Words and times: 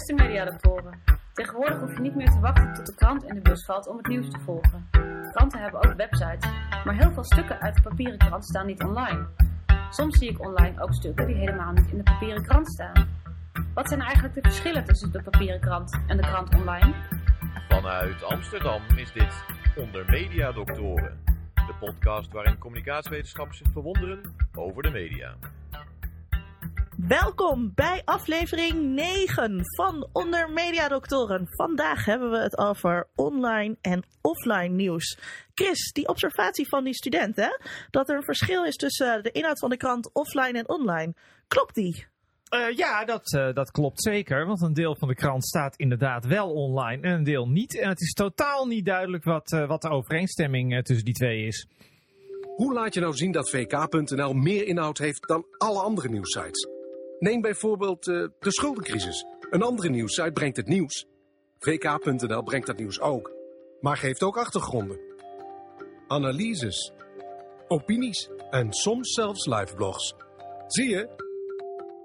Beste 0.00 0.14
mediadoktoren, 0.14 1.02
tegenwoordig 1.32 1.78
hoef 1.78 1.94
je 1.94 2.00
niet 2.00 2.14
meer 2.14 2.30
te 2.30 2.40
wachten 2.40 2.74
tot 2.74 2.86
de 2.86 2.94
krant 2.94 3.24
in 3.24 3.34
de 3.34 3.40
bus 3.40 3.64
valt 3.64 3.86
om 3.86 3.96
het 3.96 4.06
nieuws 4.06 4.30
te 4.30 4.38
volgen. 4.38 4.88
Kranten 5.32 5.60
hebben 5.60 5.84
ook 5.84 5.94
websites, 5.94 6.50
maar 6.84 6.94
heel 6.94 7.12
veel 7.12 7.24
stukken 7.24 7.60
uit 7.60 7.74
de 7.74 7.82
papieren 7.82 8.18
krant 8.18 8.44
staan 8.44 8.66
niet 8.66 8.82
online. 8.82 9.26
Soms 9.90 10.18
zie 10.18 10.30
ik 10.30 10.40
online 10.40 10.82
ook 10.82 10.94
stukken 10.94 11.26
die 11.26 11.36
helemaal 11.36 11.72
niet 11.72 11.90
in 11.90 11.96
de 11.96 12.02
papieren 12.02 12.42
krant 12.42 12.68
staan. 12.68 13.08
Wat 13.74 13.88
zijn 13.88 14.00
eigenlijk 14.00 14.34
de 14.34 14.40
verschillen 14.40 14.84
tussen 14.84 15.12
de 15.12 15.22
papieren 15.22 15.60
krant 15.60 15.98
en 16.06 16.16
de 16.16 16.22
krant 16.22 16.54
online? 16.54 16.94
Vanuit 17.68 18.22
Amsterdam 18.22 18.82
is 18.96 19.12
dit 19.12 19.44
Onder 19.76 20.04
Media 20.10 20.52
Doctoren, 20.52 21.18
de 21.54 21.74
podcast 21.80 22.32
waarin 22.32 22.58
communicatiewetenschappers 22.58 23.58
zich 23.58 23.72
verwonderen 23.72 24.34
over 24.54 24.82
de 24.82 24.90
media. 24.90 25.34
Welkom 27.08 27.72
bij 27.74 28.02
aflevering 28.04 28.94
9 28.94 29.60
van 29.76 30.08
Onder 30.12 30.50
Media 30.50 30.88
Doctoren. 30.88 31.46
Vandaag 31.48 32.04
hebben 32.04 32.30
we 32.30 32.38
het 32.38 32.58
over 32.58 33.08
online 33.14 33.76
en 33.80 34.04
offline 34.20 34.74
nieuws. 34.74 35.18
Chris, 35.54 35.92
die 35.92 36.08
observatie 36.08 36.68
van 36.68 36.84
die 36.84 36.94
student, 36.94 37.36
hè? 37.36 37.48
dat 37.90 38.08
er 38.08 38.16
een 38.16 38.24
verschil 38.24 38.64
is 38.64 38.76
tussen 38.76 39.22
de 39.22 39.30
inhoud 39.30 39.58
van 39.58 39.70
de 39.70 39.76
krant 39.76 40.12
offline 40.12 40.58
en 40.58 40.68
online. 40.68 41.14
Klopt 41.48 41.74
die? 41.74 42.06
Uh, 42.54 42.76
ja, 42.76 43.04
dat, 43.04 43.32
uh, 43.32 43.52
dat 43.52 43.70
klopt 43.70 44.02
zeker. 44.02 44.46
Want 44.46 44.62
een 44.62 44.74
deel 44.74 44.96
van 44.96 45.08
de 45.08 45.14
krant 45.14 45.44
staat 45.46 45.76
inderdaad 45.76 46.26
wel 46.26 46.52
online 46.52 47.02
en 47.02 47.12
een 47.12 47.24
deel 47.24 47.48
niet. 47.48 47.78
En 47.78 47.88
het 47.88 48.00
is 48.00 48.12
totaal 48.12 48.66
niet 48.66 48.84
duidelijk 48.84 49.24
wat, 49.24 49.52
uh, 49.52 49.68
wat 49.68 49.82
de 49.82 49.88
overeenstemming 49.88 50.84
tussen 50.84 51.04
die 51.04 51.14
twee 51.14 51.46
is. 51.46 51.68
Hoe 52.56 52.72
laat 52.72 52.94
je 52.94 53.00
nou 53.00 53.14
zien 53.14 53.32
dat 53.32 53.50
vk.nl 53.50 54.32
meer 54.32 54.66
inhoud 54.66 54.98
heeft 54.98 55.28
dan 55.28 55.44
alle 55.58 55.80
andere 55.80 56.08
nieuwsites? 56.08 56.79
Neem 57.20 57.40
bijvoorbeeld 57.40 58.04
de 58.04 58.32
schuldencrisis. 58.38 59.24
Een 59.50 59.62
andere 59.62 59.88
nieuwsite 59.88 60.32
brengt 60.32 60.56
het 60.56 60.66
nieuws. 60.66 61.06
vk.nl 61.58 62.42
brengt 62.42 62.66
dat 62.66 62.78
nieuws 62.78 63.00
ook, 63.00 63.32
maar 63.80 63.96
geeft 63.96 64.22
ook 64.22 64.36
achtergronden. 64.36 65.00
Analyses, 66.06 66.92
opinies 67.68 68.30
en 68.50 68.72
soms 68.72 69.12
zelfs 69.12 69.46
liveblogs. 69.46 70.14
Zie 70.66 70.88
je? 70.88 71.08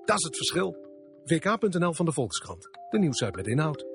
Dat 0.06 0.18
is 0.18 0.24
het 0.24 0.38
verschil. 0.38 0.78
VK.nl 1.24 1.94
van 1.94 2.06
de 2.06 2.12
Volkskrant. 2.12 2.70
De 2.90 3.00
nieuwsite 3.00 3.32
met 3.36 3.48
inhoud. 3.48 3.95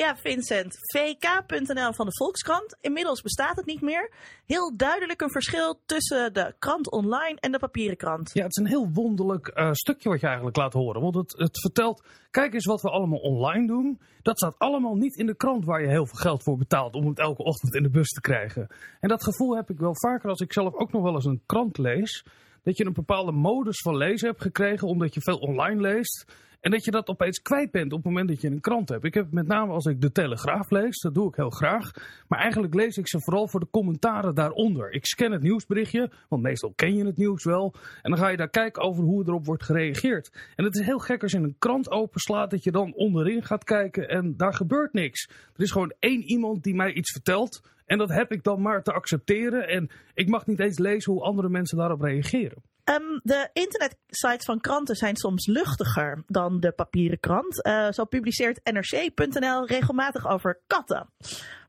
Ja, 0.00 0.16
Vincent. 0.16 0.78
VK.nl 0.92 1.92
van 1.92 2.06
de 2.06 2.16
Volkskrant. 2.16 2.76
Inmiddels 2.80 3.22
bestaat 3.22 3.56
het 3.56 3.66
niet 3.66 3.80
meer. 3.80 4.12
Heel 4.46 4.76
duidelijk 4.76 5.20
een 5.20 5.30
verschil 5.30 5.80
tussen 5.86 6.32
de 6.32 6.54
krant 6.58 6.90
online 6.90 7.36
en 7.40 7.52
de 7.52 7.58
papieren 7.58 7.96
krant. 7.96 8.30
Ja, 8.32 8.42
het 8.42 8.56
is 8.56 8.62
een 8.62 8.70
heel 8.70 8.90
wonderlijk 8.92 9.52
uh, 9.54 9.72
stukje 9.72 10.08
wat 10.08 10.20
je 10.20 10.26
eigenlijk 10.26 10.56
laat 10.56 10.72
horen. 10.72 11.00
Want 11.00 11.14
het, 11.14 11.34
het 11.36 11.60
vertelt, 11.60 12.04
kijk 12.30 12.54
eens 12.54 12.66
wat 12.66 12.80
we 12.80 12.90
allemaal 12.90 13.18
online 13.18 13.66
doen. 13.66 14.00
Dat 14.22 14.38
staat 14.38 14.58
allemaal 14.58 14.94
niet 14.94 15.16
in 15.16 15.26
de 15.26 15.36
krant 15.36 15.64
waar 15.64 15.82
je 15.82 15.88
heel 15.88 16.06
veel 16.06 16.18
geld 16.18 16.42
voor 16.42 16.56
betaalt 16.56 16.94
om 16.94 17.06
het 17.06 17.18
elke 17.18 17.42
ochtend 17.42 17.74
in 17.74 17.82
de 17.82 17.90
bus 17.90 18.08
te 18.08 18.20
krijgen. 18.20 18.66
En 19.00 19.08
dat 19.08 19.24
gevoel 19.24 19.56
heb 19.56 19.70
ik 19.70 19.78
wel 19.78 19.96
vaker 19.96 20.28
als 20.28 20.40
ik 20.40 20.52
zelf 20.52 20.74
ook 20.74 20.92
nog 20.92 21.02
wel 21.02 21.14
eens 21.14 21.24
een 21.24 21.42
krant 21.46 21.78
lees 21.78 22.24
dat 22.62 22.76
je 22.76 22.84
een 22.84 22.92
bepaalde 22.92 23.32
modus 23.32 23.80
van 23.80 23.96
lezen 23.96 24.28
hebt 24.28 24.42
gekregen 24.42 24.88
omdat 24.88 25.14
je 25.14 25.20
veel 25.20 25.38
online 25.38 25.80
leest. 25.80 26.32
En 26.60 26.70
dat 26.70 26.84
je 26.84 26.90
dat 26.90 27.08
opeens 27.08 27.42
kwijt 27.42 27.70
bent 27.70 27.92
op 27.92 27.98
het 27.98 28.06
moment 28.06 28.28
dat 28.28 28.40
je 28.40 28.48
een 28.48 28.60
krant 28.60 28.88
hebt. 28.88 29.04
Ik 29.04 29.14
heb 29.14 29.32
met 29.32 29.46
name 29.46 29.72
als 29.72 29.84
ik 29.84 30.00
de 30.00 30.12
Telegraaf 30.12 30.70
lees, 30.70 31.00
dat 31.00 31.14
doe 31.14 31.28
ik 31.28 31.34
heel 31.34 31.50
graag. 31.50 31.90
Maar 32.28 32.38
eigenlijk 32.38 32.74
lees 32.74 32.96
ik 32.96 33.08
ze 33.08 33.20
vooral 33.20 33.48
voor 33.48 33.60
de 33.60 33.70
commentaren 33.70 34.34
daaronder. 34.34 34.92
Ik 34.92 35.06
scan 35.06 35.32
het 35.32 35.42
nieuwsberichtje, 35.42 36.10
want 36.28 36.42
meestal 36.42 36.72
ken 36.76 36.96
je 36.96 37.06
het 37.06 37.16
nieuws 37.16 37.44
wel. 37.44 37.74
En 38.02 38.10
dan 38.10 38.18
ga 38.18 38.28
je 38.28 38.36
daar 38.36 38.50
kijken 38.50 38.82
over 38.82 39.04
hoe 39.04 39.24
erop 39.26 39.46
wordt 39.46 39.64
gereageerd. 39.64 40.52
En 40.56 40.64
het 40.64 40.74
is 40.74 40.86
heel 40.86 40.98
gek 40.98 41.22
als 41.22 41.32
je 41.32 41.38
een 41.38 41.56
krant 41.58 41.90
openslaat, 41.90 42.50
dat 42.50 42.64
je 42.64 42.70
dan 42.70 42.94
onderin 42.94 43.42
gaat 43.42 43.64
kijken 43.64 44.08
en 44.08 44.36
daar 44.36 44.54
gebeurt 44.54 44.92
niks. 44.92 45.28
Er 45.28 45.62
is 45.62 45.70
gewoon 45.70 45.94
één 45.98 46.22
iemand 46.22 46.62
die 46.62 46.74
mij 46.74 46.92
iets 46.92 47.12
vertelt. 47.12 47.60
En 47.86 47.98
dat 47.98 48.08
heb 48.08 48.32
ik 48.32 48.42
dan 48.42 48.62
maar 48.62 48.82
te 48.82 48.92
accepteren. 48.92 49.68
En 49.68 49.90
ik 50.14 50.28
mag 50.28 50.46
niet 50.46 50.60
eens 50.60 50.78
lezen 50.78 51.12
hoe 51.12 51.22
andere 51.22 51.48
mensen 51.48 51.76
daarop 51.76 52.00
reageren. 52.00 52.62
Um, 52.84 53.20
de 53.22 53.50
internetsites 53.52 54.44
van 54.44 54.60
kranten 54.60 54.96
zijn 54.96 55.16
soms 55.16 55.46
luchtiger 55.46 56.22
dan 56.26 56.60
de 56.60 56.72
papieren 56.72 57.20
krant. 57.20 57.66
Uh, 57.66 57.90
zo 57.90 58.04
publiceert 58.04 58.72
NRC.nl 58.72 59.66
regelmatig 59.66 60.26
over 60.26 60.60
katten. 60.66 61.10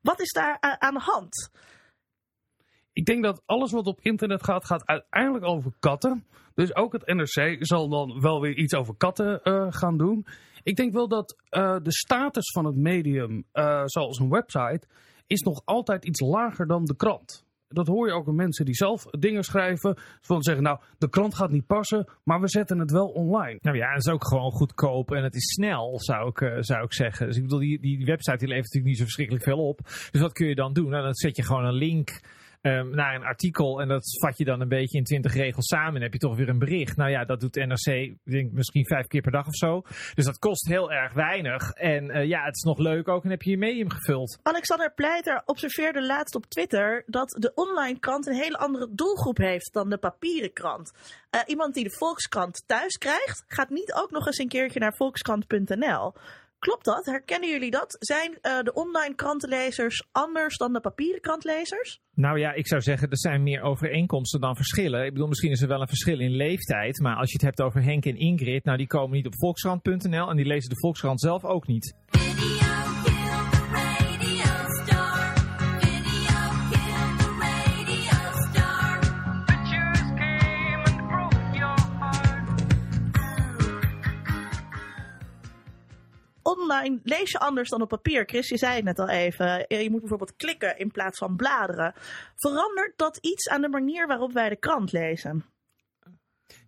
Wat 0.02 0.20
is 0.20 0.32
daar 0.32 0.58
uh, 0.62 0.72
aan 0.72 0.94
de 0.94 1.00
hand? 1.00 1.52
Ik 2.94 3.06
denk 3.06 3.24
dat 3.24 3.42
alles 3.46 3.72
wat 3.72 3.86
op 3.86 4.00
internet 4.02 4.44
gaat, 4.44 4.66
gaat 4.66 4.86
uiteindelijk 4.86 5.46
over 5.46 5.72
katten. 5.80 6.26
Dus 6.56 6.76
ook 6.76 6.94
het 6.94 7.06
NRC 7.06 7.58
zal 7.60 7.90
dan 7.90 8.22
wel 8.22 8.42
weer 8.42 8.58
iets 8.58 8.74
over 8.74 8.96
katten 8.96 9.40
uh, 9.44 9.68
gaan 9.70 9.98
doen. 9.98 10.26
Ik 10.64 10.76
denk 10.76 10.94
wel 10.94 11.08
dat 11.08 11.36
de 11.84 11.92
status 11.92 12.52
van 12.52 12.66
het 12.66 12.76
medium, 12.76 13.46
zoals 13.86 14.20
een 14.20 14.30
website, 14.30 14.88
is 15.28 15.42
nog 15.42 15.62
altijd 15.66 16.06
iets 16.06 16.20
lager 16.20 16.68
dan 16.68 16.86
de 16.86 16.96
krant 16.96 17.46
dat 17.74 17.88
hoor 17.88 18.08
je 18.08 18.14
ook 18.14 18.28
aan 18.28 18.36
mensen 18.36 18.66
die 18.66 18.76
zelf 18.76 19.06
dingen 19.06 19.44
schrijven. 19.44 19.98
Ze 20.22 20.38
zeggen, 20.40 20.64
nou, 20.64 20.80
de 20.98 21.10
krant 21.10 21.36
gaat 21.36 21.52
niet 21.52 21.66
passen, 21.66 22.08
maar 22.24 22.42
we 22.42 22.48
zetten 22.48 22.80
het 22.80 22.92
wel 22.92 23.08
online. 23.08 23.60
Nou 23.62 23.78
ja, 23.78 23.90
het 23.90 24.06
is 24.06 24.14
ook 24.14 24.28
gewoon 24.28 24.52
goedkoop 24.52 25.12
en 25.12 25.24
het 25.24 25.36
is 25.36 25.54
snel, 25.54 26.00
zou 26.00 26.30
ik, 26.30 26.42
uh, 26.42 26.58
zou 26.60 26.84
ik 26.84 26.94
zeggen. 26.94 27.28
Dus 27.28 27.36
ik 27.36 27.42
bedoel, 27.42 27.60
die, 27.60 27.80
die 27.80 28.06
website 28.06 28.38
die 28.38 28.48
levert 28.48 28.74
natuurlijk 28.74 28.86
niet 28.86 28.98
zo 28.98 29.04
verschrikkelijk 29.04 29.44
veel 29.44 29.68
op. 29.68 29.80
Dus 30.12 30.22
wat 30.22 30.34
kun 30.34 30.48
je 30.48 30.56
dan 30.56 30.74
doen? 30.74 30.90
Nou, 30.90 31.04
dan 31.04 31.14
zet 31.14 31.36
je 31.36 31.44
gewoon 31.44 31.66
een 31.66 31.74
link 31.74 32.22
um, 32.62 32.90
naar 32.90 33.16
een 33.16 33.24
artikel. 33.24 33.82
En 33.82 33.88
dat 33.88 34.20
vat 34.20 34.38
je 34.38 34.46
dan 34.46 34.62
een 34.62 34.68
beetje 34.68 34.98
in 34.98 35.04
twintig 35.04 35.34
regels 35.34 35.66
samen. 35.66 35.96
En 35.96 36.02
heb 36.02 36.14
je 36.14 36.20
toch 36.20 36.36
weer 36.36 36.50
een 36.50 36.60
bericht. 36.60 36.98
Nou 36.98 37.10
ja, 37.10 37.26
dat 37.26 37.40
doet 37.40 37.56
NRC 37.56 38.16
denk, 38.24 38.52
misschien 38.52 38.86
vijf 38.86 39.08
keer 39.08 39.22
per 39.22 39.32
dag 39.32 39.48
of 39.48 39.56
zo. 39.56 39.82
Dus 40.16 40.26
dat 40.26 40.40
kost 40.40 40.68
heel 40.68 40.92
erg 40.92 41.14
weinig. 41.14 41.72
En 41.72 42.04
uh, 42.06 42.26
ja, 42.26 42.44
het 42.44 42.56
is 42.56 42.64
nog 42.64 42.78
leuk 42.78 43.08
ook. 43.08 43.24
En 43.24 43.30
heb 43.30 43.42
je 43.42 43.50
je 43.50 43.58
medium 43.58 43.90
gevuld. 43.90 44.40
Alexander 44.44 44.94
Pleiter 44.94 45.42
observeerde 45.46 46.06
laatst 46.06 46.36
op 46.36 46.46
Twitter 46.46 47.04
dat 47.06 47.38
de 47.40 47.52
online 47.56 48.00
krant 48.00 48.28
een 48.28 48.36
hele 48.36 48.58
andere 48.58 48.88
doelgroep 48.92 49.38
heeft 49.38 49.74
dan 49.74 49.90
de 49.90 49.98
papieren 49.98 50.54
krant. 50.54 50.92
Uh, 51.36 51.42
iemand 51.46 51.74
die 51.74 51.84
de 51.84 51.96
Volkskrant 51.98 52.64
thuis 52.66 52.98
krijgt, 52.98 53.44
gaat 53.48 53.70
niet 53.70 53.94
ook 53.94 54.12
nog 54.12 54.26
eens 54.26 54.38
een 54.38 54.48
keertje 54.48 54.80
naar 54.80 54.96
volkskrant.nl. 54.96 56.14
Klopt 56.66 56.86
dat? 56.86 57.06
Herkennen 57.06 57.50
jullie 57.50 57.72
dat? 57.72 57.96
Zijn 58.00 58.32
uh, 58.32 58.60
de 58.60 58.74
online 58.74 59.16
krantenlezers 59.16 60.08
anders 60.12 60.58
dan 60.58 60.74
de 60.74 60.80
papieren 60.80 61.22
krantlezers? 61.22 62.02
Nou 62.16 62.40
ja, 62.40 62.54
ik 62.54 62.68
zou 62.68 62.82
zeggen, 62.82 63.10
er 63.10 63.18
zijn 63.18 63.44
meer 63.44 63.62
overeenkomsten 63.62 64.42
dan 64.42 64.56
verschillen. 64.56 65.06
Ik 65.06 65.14
bedoel, 65.14 65.28
misschien 65.28 65.52
is 65.52 65.62
er 65.62 65.68
wel 65.68 65.82
een 65.82 65.88
verschil 65.88 66.20
in 66.20 66.36
leeftijd. 66.36 67.00
Maar 67.00 67.16
als 67.16 67.28
je 67.28 67.34
het 67.34 67.46
hebt 67.46 67.62
over 67.62 67.84
Henk 67.84 68.06
en 68.06 68.18
Ingrid, 68.18 68.64
nou 68.64 68.78
die 68.78 68.88
komen 68.88 69.16
niet 69.16 69.26
op 69.26 69.36
volkskrant.nl 69.36 70.30
en 70.30 70.36
die 70.36 70.46
lezen 70.46 70.70
de 70.70 70.80
Volkskrant 70.80 71.22
zelf 71.22 71.46
ook 71.46 71.68
niet. 71.68 71.96
Online 86.72 87.00
lees 87.04 87.32
je 87.32 87.40
anders 87.40 87.70
dan 87.70 87.82
op 87.82 87.90
papier. 87.90 88.24
Chris, 88.26 88.50
je 88.50 88.58
zei 88.58 88.76
het 88.76 88.84
net 88.84 89.00
al 89.00 89.10
even. 89.10 89.66
Je 89.68 89.88
moet 89.90 90.00
bijvoorbeeld 90.00 90.36
klikken 90.36 90.78
in 90.78 90.92
plaats 90.92 91.18
van 91.18 91.36
bladeren. 91.36 91.94
Verandert 92.36 92.94
dat 92.96 93.18
iets 93.18 93.50
aan 93.50 93.62
de 93.62 93.70
manier 93.70 94.08
waarop 94.08 94.32
wij 94.32 94.50
de 94.50 94.56
krant 94.56 94.92
lezen? 94.92 95.46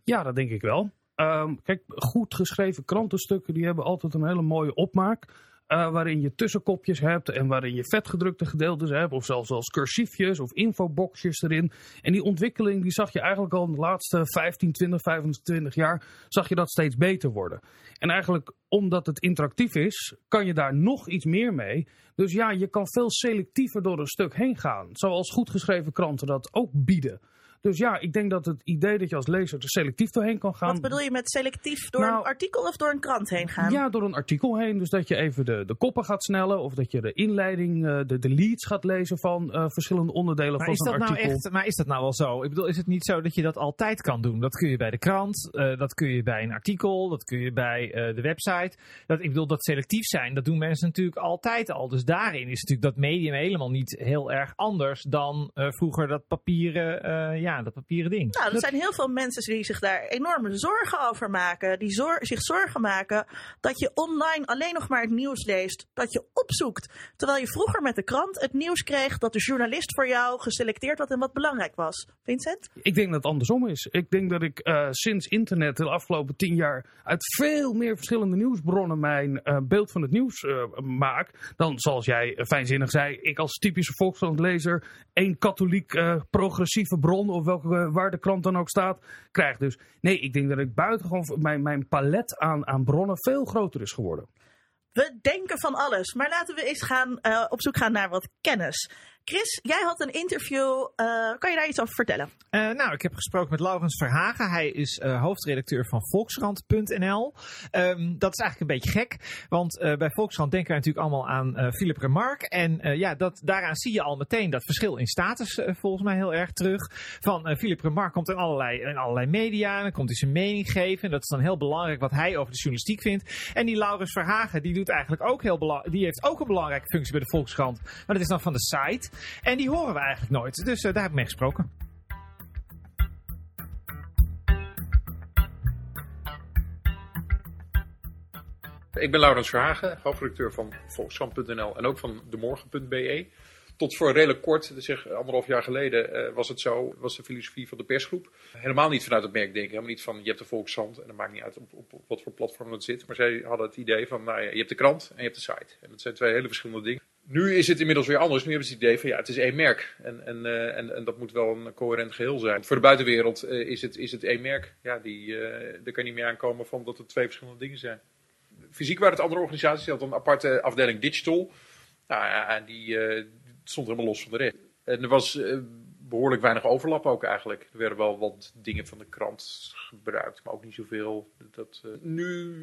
Ja, 0.03 0.23
dat 0.23 0.35
denk 0.35 0.49
ik 0.49 0.61
wel. 0.61 0.89
Um, 1.15 1.61
kijk, 1.61 1.83
goed 1.87 2.35
geschreven 2.35 2.85
krantenstukken 2.85 3.53
die 3.53 3.65
hebben 3.65 3.83
altijd 3.83 4.13
een 4.13 4.27
hele 4.27 4.41
mooie 4.41 4.73
opmaak. 4.73 5.25
Uh, 5.73 5.91
waarin 5.91 6.21
je 6.21 6.35
tussenkopjes 6.35 6.99
hebt 6.99 7.29
en 7.29 7.47
waarin 7.47 7.73
je 7.73 7.85
vetgedrukte 7.85 8.45
gedeeltes 8.45 8.89
hebt. 8.89 9.13
Of 9.13 9.25
zelfs 9.25 9.49
als 9.49 9.67
cursiefjes 9.67 10.39
of 10.39 10.51
infoboxjes 10.51 11.41
erin. 11.41 11.71
En 12.01 12.11
die 12.11 12.23
ontwikkeling 12.23 12.81
die 12.81 12.91
zag 12.91 13.13
je 13.13 13.21
eigenlijk 13.21 13.53
al 13.53 13.65
in 13.65 13.71
de 13.71 13.77
laatste 13.77 14.21
15, 14.23 14.71
20, 14.71 15.01
25 15.01 15.75
jaar. 15.75 16.03
Zag 16.27 16.49
je 16.49 16.55
dat 16.55 16.69
steeds 16.69 16.95
beter 16.95 17.29
worden. 17.29 17.59
En 17.97 18.09
eigenlijk 18.09 18.53
omdat 18.67 19.05
het 19.05 19.19
interactief 19.19 19.75
is, 19.75 20.15
kan 20.27 20.45
je 20.45 20.53
daar 20.53 20.75
nog 20.75 21.09
iets 21.09 21.25
meer 21.25 21.53
mee. 21.53 21.87
Dus 22.15 22.33
ja, 22.33 22.51
je 22.51 22.67
kan 22.67 22.87
veel 22.87 23.11
selectiever 23.11 23.81
door 23.81 23.99
een 23.99 24.07
stuk 24.07 24.35
heen 24.35 24.57
gaan. 24.57 24.87
Zoals 24.91 25.31
goed 25.31 25.49
geschreven 25.49 25.91
kranten 25.91 26.27
dat 26.27 26.49
ook 26.51 26.69
bieden. 26.73 27.19
Dus 27.63 27.77
ja, 27.77 27.99
ik 27.99 28.13
denk 28.13 28.29
dat 28.29 28.45
het 28.45 28.61
idee 28.63 28.97
dat 28.97 29.09
je 29.09 29.15
als 29.15 29.27
lezer 29.27 29.59
er 29.59 29.69
selectief 29.69 30.09
doorheen 30.09 30.37
kan 30.37 30.55
gaan. 30.55 30.71
Wat 30.71 30.81
bedoel 30.81 30.99
je 30.99 31.11
met 31.11 31.31
selectief? 31.31 31.89
Door 31.89 32.01
nou, 32.01 32.17
een 32.17 32.23
artikel 32.23 32.61
of 32.61 32.75
door 32.75 32.89
een 32.89 32.99
krant 32.99 33.29
heen 33.29 33.47
gaan? 33.47 33.71
Ja, 33.71 33.89
door 33.89 34.03
een 34.03 34.13
artikel 34.13 34.57
heen. 34.57 34.77
Dus 34.77 34.89
dat 34.89 35.07
je 35.07 35.15
even 35.15 35.45
de, 35.45 35.63
de 35.65 35.75
koppen 35.75 36.05
gaat 36.05 36.23
snellen. 36.23 36.59
Of 36.59 36.73
dat 36.73 36.91
je 36.91 37.01
de 37.01 37.13
inleiding, 37.13 37.85
uh, 37.85 38.01
de, 38.05 38.19
de 38.19 38.29
leads 38.29 38.65
gaat 38.65 38.83
lezen 38.83 39.17
van 39.17 39.49
uh, 39.55 39.65
verschillende 39.67 40.13
onderdelen 40.13 40.57
maar 40.57 40.65
van 40.65 40.75
zo'n 40.75 40.97
nou 40.97 41.11
artikel. 41.11 41.31
Echt, 41.31 41.51
maar 41.51 41.65
is 41.65 41.75
dat 41.75 41.87
nou 41.87 42.01
wel 42.01 42.13
zo? 42.13 42.43
Ik 42.43 42.49
bedoel, 42.49 42.67
is 42.67 42.77
het 42.77 42.87
niet 42.87 43.05
zo 43.05 43.21
dat 43.21 43.35
je 43.35 43.41
dat 43.41 43.57
altijd 43.57 44.01
kan 44.01 44.21
doen? 44.21 44.39
Dat 44.39 44.55
kun 44.55 44.69
je 44.69 44.77
bij 44.77 44.91
de 44.91 44.97
krant, 44.97 45.49
uh, 45.51 45.77
dat 45.77 45.93
kun 45.93 46.09
je 46.09 46.23
bij 46.23 46.43
een 46.43 46.53
artikel, 46.53 47.09
dat 47.09 47.23
kun 47.23 47.39
je 47.39 47.51
bij 47.51 47.87
de 48.15 48.21
website. 48.21 48.77
Dat, 49.05 49.19
ik 49.21 49.27
bedoel, 49.27 49.47
dat 49.47 49.63
selectief 49.63 50.05
zijn, 50.05 50.33
dat 50.33 50.45
doen 50.45 50.57
mensen 50.57 50.87
natuurlijk 50.87 51.17
altijd 51.17 51.71
al. 51.71 51.87
Dus 51.87 52.03
daarin 52.03 52.47
is 52.49 52.61
natuurlijk 52.61 52.95
dat 52.95 52.95
medium 52.95 53.33
helemaal 53.33 53.69
niet 53.69 53.99
heel 53.99 54.31
erg 54.31 54.53
anders 54.55 55.01
dan 55.01 55.51
vroeger 55.53 56.07
dat 56.07 56.27
papieren 56.27 57.11
ja, 57.39 57.52
ja, 57.57 57.63
dat 57.63 57.73
papieren 57.73 58.11
ding. 58.11 58.31
Nou, 58.33 58.45
er 58.45 58.51
Dat- 58.51 58.61
zijn 58.61 58.73
heel 58.73 58.93
veel 58.93 59.07
mensen 59.07 59.53
die 59.53 59.63
zich 59.63 59.79
daar 59.79 60.03
enorme 60.07 60.57
zorgen 60.57 61.09
over 61.09 61.29
maken. 61.29 61.79
Die 61.79 61.91
zor- 61.91 62.25
zich 62.25 62.41
zorgen 62.41 62.81
maken 62.81 63.25
dat 63.59 63.79
je 63.79 63.91
online 63.93 64.45
alleen 64.45 64.73
nog 64.73 64.87
maar 64.89 65.01
het 65.01 65.11
nieuws 65.11 65.45
leest. 65.45 65.87
Dat 65.93 66.11
je 66.13 66.23
opzoekt. 66.33 67.11
Terwijl 67.15 67.39
je 67.39 67.47
vroeger 67.47 67.81
met 67.81 67.95
de 67.95 68.03
krant 68.03 68.41
het 68.41 68.53
nieuws 68.53 68.83
kreeg 68.83 69.17
dat 69.17 69.33
de 69.33 69.39
journalist 69.39 69.95
voor 69.95 70.07
jou 70.07 70.41
geselecteerd 70.41 70.97
had 70.99 71.11
en 71.11 71.19
wat 71.19 71.33
belangrijk 71.33 71.75
was. 71.75 72.07
Vincent? 72.23 72.69
Ik 72.81 72.93
denk 72.95 73.07
dat 73.07 73.15
het 73.23 73.31
andersom 73.31 73.67
is. 73.67 73.87
Ik 73.91 74.09
denk 74.09 74.29
dat 74.29 74.41
ik 74.41 74.59
eh, 74.59 74.87
sinds 74.91 75.27
internet 75.27 75.77
de 75.77 75.89
afgelopen 75.89 76.35
tien 76.35 76.55
jaar 76.55 76.85
uit 77.03 77.35
veel 77.35 77.73
meer 77.73 77.95
verschillende 77.95 78.35
nieuwsbronnen 78.35 78.99
mijn 78.99 79.41
eh, 79.43 79.57
beeld 79.63 79.91
van 79.91 80.01
het 80.01 80.11
nieuws 80.11 80.41
eh, 80.43 80.77
maak. 80.83 81.53
Dan, 81.55 81.79
zoals 81.79 82.05
jij 82.05 82.37
fijnzinnig 82.47 82.89
zei, 82.89 83.17
ik 83.21 83.39
als 83.39 83.53
typische 83.53 83.93
Volkskrant-lezer 83.95 84.83
één 85.13 85.37
katholiek 85.37 85.93
eh, 85.93 86.21
progressieve 86.29 86.97
bron, 86.99 87.29
of 87.29 87.42
welke, 87.43 87.75
eh, 87.75 87.93
waar 87.93 88.11
de 88.11 88.19
krant 88.19 88.43
dan 88.43 88.57
ook 88.57 88.69
staat, 88.69 89.05
krijg. 89.31 89.57
Dus 89.57 89.77
nee, 90.01 90.19
ik 90.19 90.33
denk 90.33 90.49
dat 90.49 90.57
ik 90.57 90.73
buitengewoon 90.73 91.41
mijn, 91.41 91.61
mijn 91.61 91.87
palet 91.87 92.37
aan, 92.37 92.67
aan 92.67 92.83
bronnen 92.83 93.17
veel 93.17 93.45
groter 93.45 93.81
is 93.81 93.91
geworden. 93.91 94.27
We 94.91 95.17
denken 95.21 95.59
van 95.59 95.75
alles, 95.75 96.13
maar 96.13 96.29
laten 96.29 96.55
we 96.55 96.63
eens 96.63 96.83
gaan, 96.83 97.19
eh, 97.19 97.45
op 97.49 97.61
zoek 97.61 97.77
gaan 97.77 97.91
naar 97.91 98.09
wat 98.09 98.29
kennis. 98.41 98.89
Chris, 99.25 99.59
jij 99.61 99.81
had 99.83 100.01
een 100.01 100.11
interview. 100.11 100.87
eh, 100.95 101.05
kan 101.39 101.49
je 101.51 101.55
daar 101.55 101.67
iets 101.67 101.81
over 101.81 101.93
vertellen? 101.93 102.29
Eh, 102.49 102.71
nou, 102.71 102.93
ik 102.93 103.01
heb 103.01 103.13
gesproken 103.13 103.49
met 103.49 103.59
Laurens 103.59 103.97
Verhagen. 103.97 104.49
Hij 104.49 104.69
is 104.69 104.99
eh, 104.99 105.21
hoofdredacteur 105.21 105.85
van 105.85 105.99
Volkskrant.nl. 106.09 107.33
Ehm, 107.71 108.17
dat 108.17 108.31
is 108.33 108.39
eigenlijk 108.39 108.59
een 108.59 108.67
beetje 108.77 108.99
gek, 108.99 109.45
want 109.49 109.77
bij 109.97 110.09
Volkskrant 110.09 110.51
denken 110.51 110.69
wij 110.69 110.77
natuurlijk 110.77 111.05
allemaal 111.05 111.29
aan 111.29 111.73
Philip 111.73 111.97
Remark. 111.97 112.41
En 112.41 112.97
ja, 112.97 113.15
dat, 113.15 113.41
daaraan 113.43 113.75
zie 113.75 113.93
je 113.93 114.01
al 114.01 114.15
meteen 114.15 114.49
dat 114.49 114.63
verschil 114.63 114.97
in 114.97 115.07
status 115.07 115.61
volgens 115.79 116.03
mij 116.03 116.15
heel 116.15 116.33
erg 116.33 116.51
terug. 116.51 116.91
Van 117.19 117.55
Philip 117.57 117.81
Remark 117.81 118.13
komt 118.13 118.29
in 118.29 118.35
allerlei, 118.35 118.95
allerlei 118.95 119.27
media 119.27 119.77
en 119.77 119.83
dan 119.83 119.91
komt 119.91 120.07
hij 120.07 120.17
zijn 120.17 120.31
mening 120.31 120.71
geven. 120.71 121.03
En 121.03 121.11
dat 121.11 121.21
is 121.21 121.27
dan 121.27 121.39
heel 121.39 121.57
belangrijk 121.57 121.99
wat 121.99 122.11
hij 122.11 122.37
over 122.37 122.51
de 122.51 122.57
journalistiek 122.57 123.01
vindt. 123.01 123.51
En 123.53 123.65
die 123.65 123.77
Laurens 123.77 124.11
Verhagen, 124.11 124.61
die 124.61 124.73
doet 124.73 124.89
eigenlijk 124.89 125.23
ook 125.23 125.41
heel 125.41 125.81
die 125.89 126.03
heeft 126.03 126.23
ook 126.23 126.39
een 126.39 126.47
belangrijke 126.47 126.87
functie 126.87 127.11
bij 127.11 127.21
de 127.21 127.29
Volkskrant. 127.29 127.81
Maar 127.81 128.15
dat 128.15 128.19
is 128.19 128.27
dan 128.27 128.41
van 128.41 128.53
de 128.53 128.59
site. 128.59 129.09
En 129.41 129.57
die 129.57 129.69
horen 129.69 129.93
we 129.93 129.99
eigenlijk 129.99 130.31
nooit. 130.31 130.65
Dus 130.65 130.83
eh, 130.83 130.93
daar 130.93 131.01
heb 131.01 131.11
ik 131.11 131.17
mee 131.17 131.25
gesproken. 131.25 131.71
Ik 138.93 139.11
ben 139.11 139.19
Laurens 139.19 139.49
Verhagen, 139.49 139.99
hoofdredacteur 140.03 140.53
van 140.53 140.73
Volkskrant.nl 140.87 141.77
en 141.77 141.85
ook 141.85 141.97
van 141.97 142.21
demorgen.be. 142.29 143.27
Tot 143.77 143.95
voor 143.95 144.11
redelijk 144.11 144.41
kort, 144.41 144.73
zeg 144.77 145.09
anderhalf 145.09 145.47
jaar 145.47 145.63
geleden, 145.63 146.13
eh, 146.13 146.33
was 146.33 146.47
het 146.47 146.59
zo, 146.59 146.95
was 146.97 147.15
de 147.15 147.23
filosofie 147.23 147.67
van 147.67 147.77
de 147.77 147.83
persgroep. 147.83 148.31
Helemaal 148.57 148.89
niet 148.89 149.03
vanuit 149.03 149.23
het 149.23 149.33
merk 149.33 149.53
denken, 149.53 149.69
helemaal 149.69 149.89
niet 149.89 150.03
van 150.03 150.17
je 150.17 150.27
hebt 150.27 150.39
de 150.39 150.45
Volkskrant 150.45 150.97
en 150.97 151.07
dat 151.07 151.15
maakt 151.15 151.31
niet 151.31 151.41
uit 151.41 151.57
op, 151.57 151.73
op, 151.73 151.93
op 151.93 152.03
wat 152.07 152.21
voor 152.21 152.33
platform 152.33 152.71
het 152.71 152.83
zit. 152.83 153.07
Maar 153.07 153.15
zij 153.15 153.43
hadden 153.45 153.67
het 153.67 153.77
idee 153.77 154.07
van, 154.07 154.23
nou 154.23 154.41
ja, 154.41 154.49
je 154.49 154.57
hebt 154.57 154.69
de 154.69 154.75
krant 154.75 155.09
en 155.09 155.17
je 155.17 155.23
hebt 155.23 155.35
de 155.35 155.41
site. 155.41 155.75
En 155.81 155.89
dat 155.89 156.01
zijn 156.01 156.13
twee 156.13 156.33
hele 156.33 156.47
verschillende 156.47 156.83
dingen. 156.83 157.01
Nu 157.25 157.55
is 157.55 157.67
het 157.67 157.79
inmiddels 157.79 158.07
weer 158.07 158.17
anders. 158.17 158.43
Nu 158.43 158.49
hebben 158.49 158.67
ze 158.67 158.73
het 158.73 158.83
idee 158.83 158.99
van 158.99 159.09
ja, 159.09 159.17
het 159.17 159.27
is 159.27 159.37
één 159.37 159.55
merk. 159.55 159.95
En, 160.03 160.25
en, 160.25 160.45
eh, 160.45 160.77
en, 160.77 160.95
en 160.95 161.03
dat 161.03 161.17
moet 161.17 161.31
wel 161.31 161.55
een 161.55 161.73
coherent 161.73 162.13
geheel 162.13 162.39
zijn. 162.39 162.63
Voor 162.63 162.75
de 162.75 162.81
buitenwereld 162.81 163.43
eh, 163.43 163.59
is, 163.59 163.81
het, 163.81 163.97
is 163.97 164.11
het 164.11 164.23
één 164.23 164.41
merk. 164.41 164.75
Ja, 164.81 164.99
die, 164.99 165.39
eh 165.39 165.79
daar 165.83 165.93
kan 165.93 166.03
je 166.03 166.09
niet 166.09 166.19
meer 166.19 166.29
aankomen 166.29 166.65
van 166.65 166.83
dat 166.83 166.97
het 166.97 167.09
twee 167.09 167.25
verschillende 167.25 167.59
dingen 167.59 167.77
zijn. 167.77 167.99
Fysiek 168.71 168.99
waren 168.99 169.13
het 169.13 169.23
andere 169.23 169.41
organisaties. 169.41 169.85
Die 169.85 169.93
had 169.93 170.03
een 170.03 170.13
aparte 170.13 170.61
afdeling 170.61 170.99
digital. 170.99 171.51
Nou 172.07 172.25
ja, 172.25 172.59
die 172.59 172.97
stond 173.63 173.87
helemaal 173.87 174.07
los 174.07 174.23
van 174.23 174.31
de 174.31 174.37
rest. 174.37 174.55
En 174.83 175.01
er 175.01 175.07
was 175.07 175.35
eh, 175.35 175.57
behoorlijk 175.99 176.41
weinig 176.41 176.65
overlap 176.65 177.05
ook 177.05 177.23
eigenlijk. 177.23 177.69
Er 177.71 177.77
werden 177.77 177.97
wel 177.97 178.17
wat 178.19 178.53
dingen 178.55 178.87
van 178.87 178.97
de 178.97 179.05
krant 179.05 179.71
gebruikt, 179.75 180.43
maar 180.43 180.53
ook 180.53 180.63
niet 180.63 180.73
zoveel. 180.73 181.31
Dat, 181.51 181.83
nu 182.01 182.53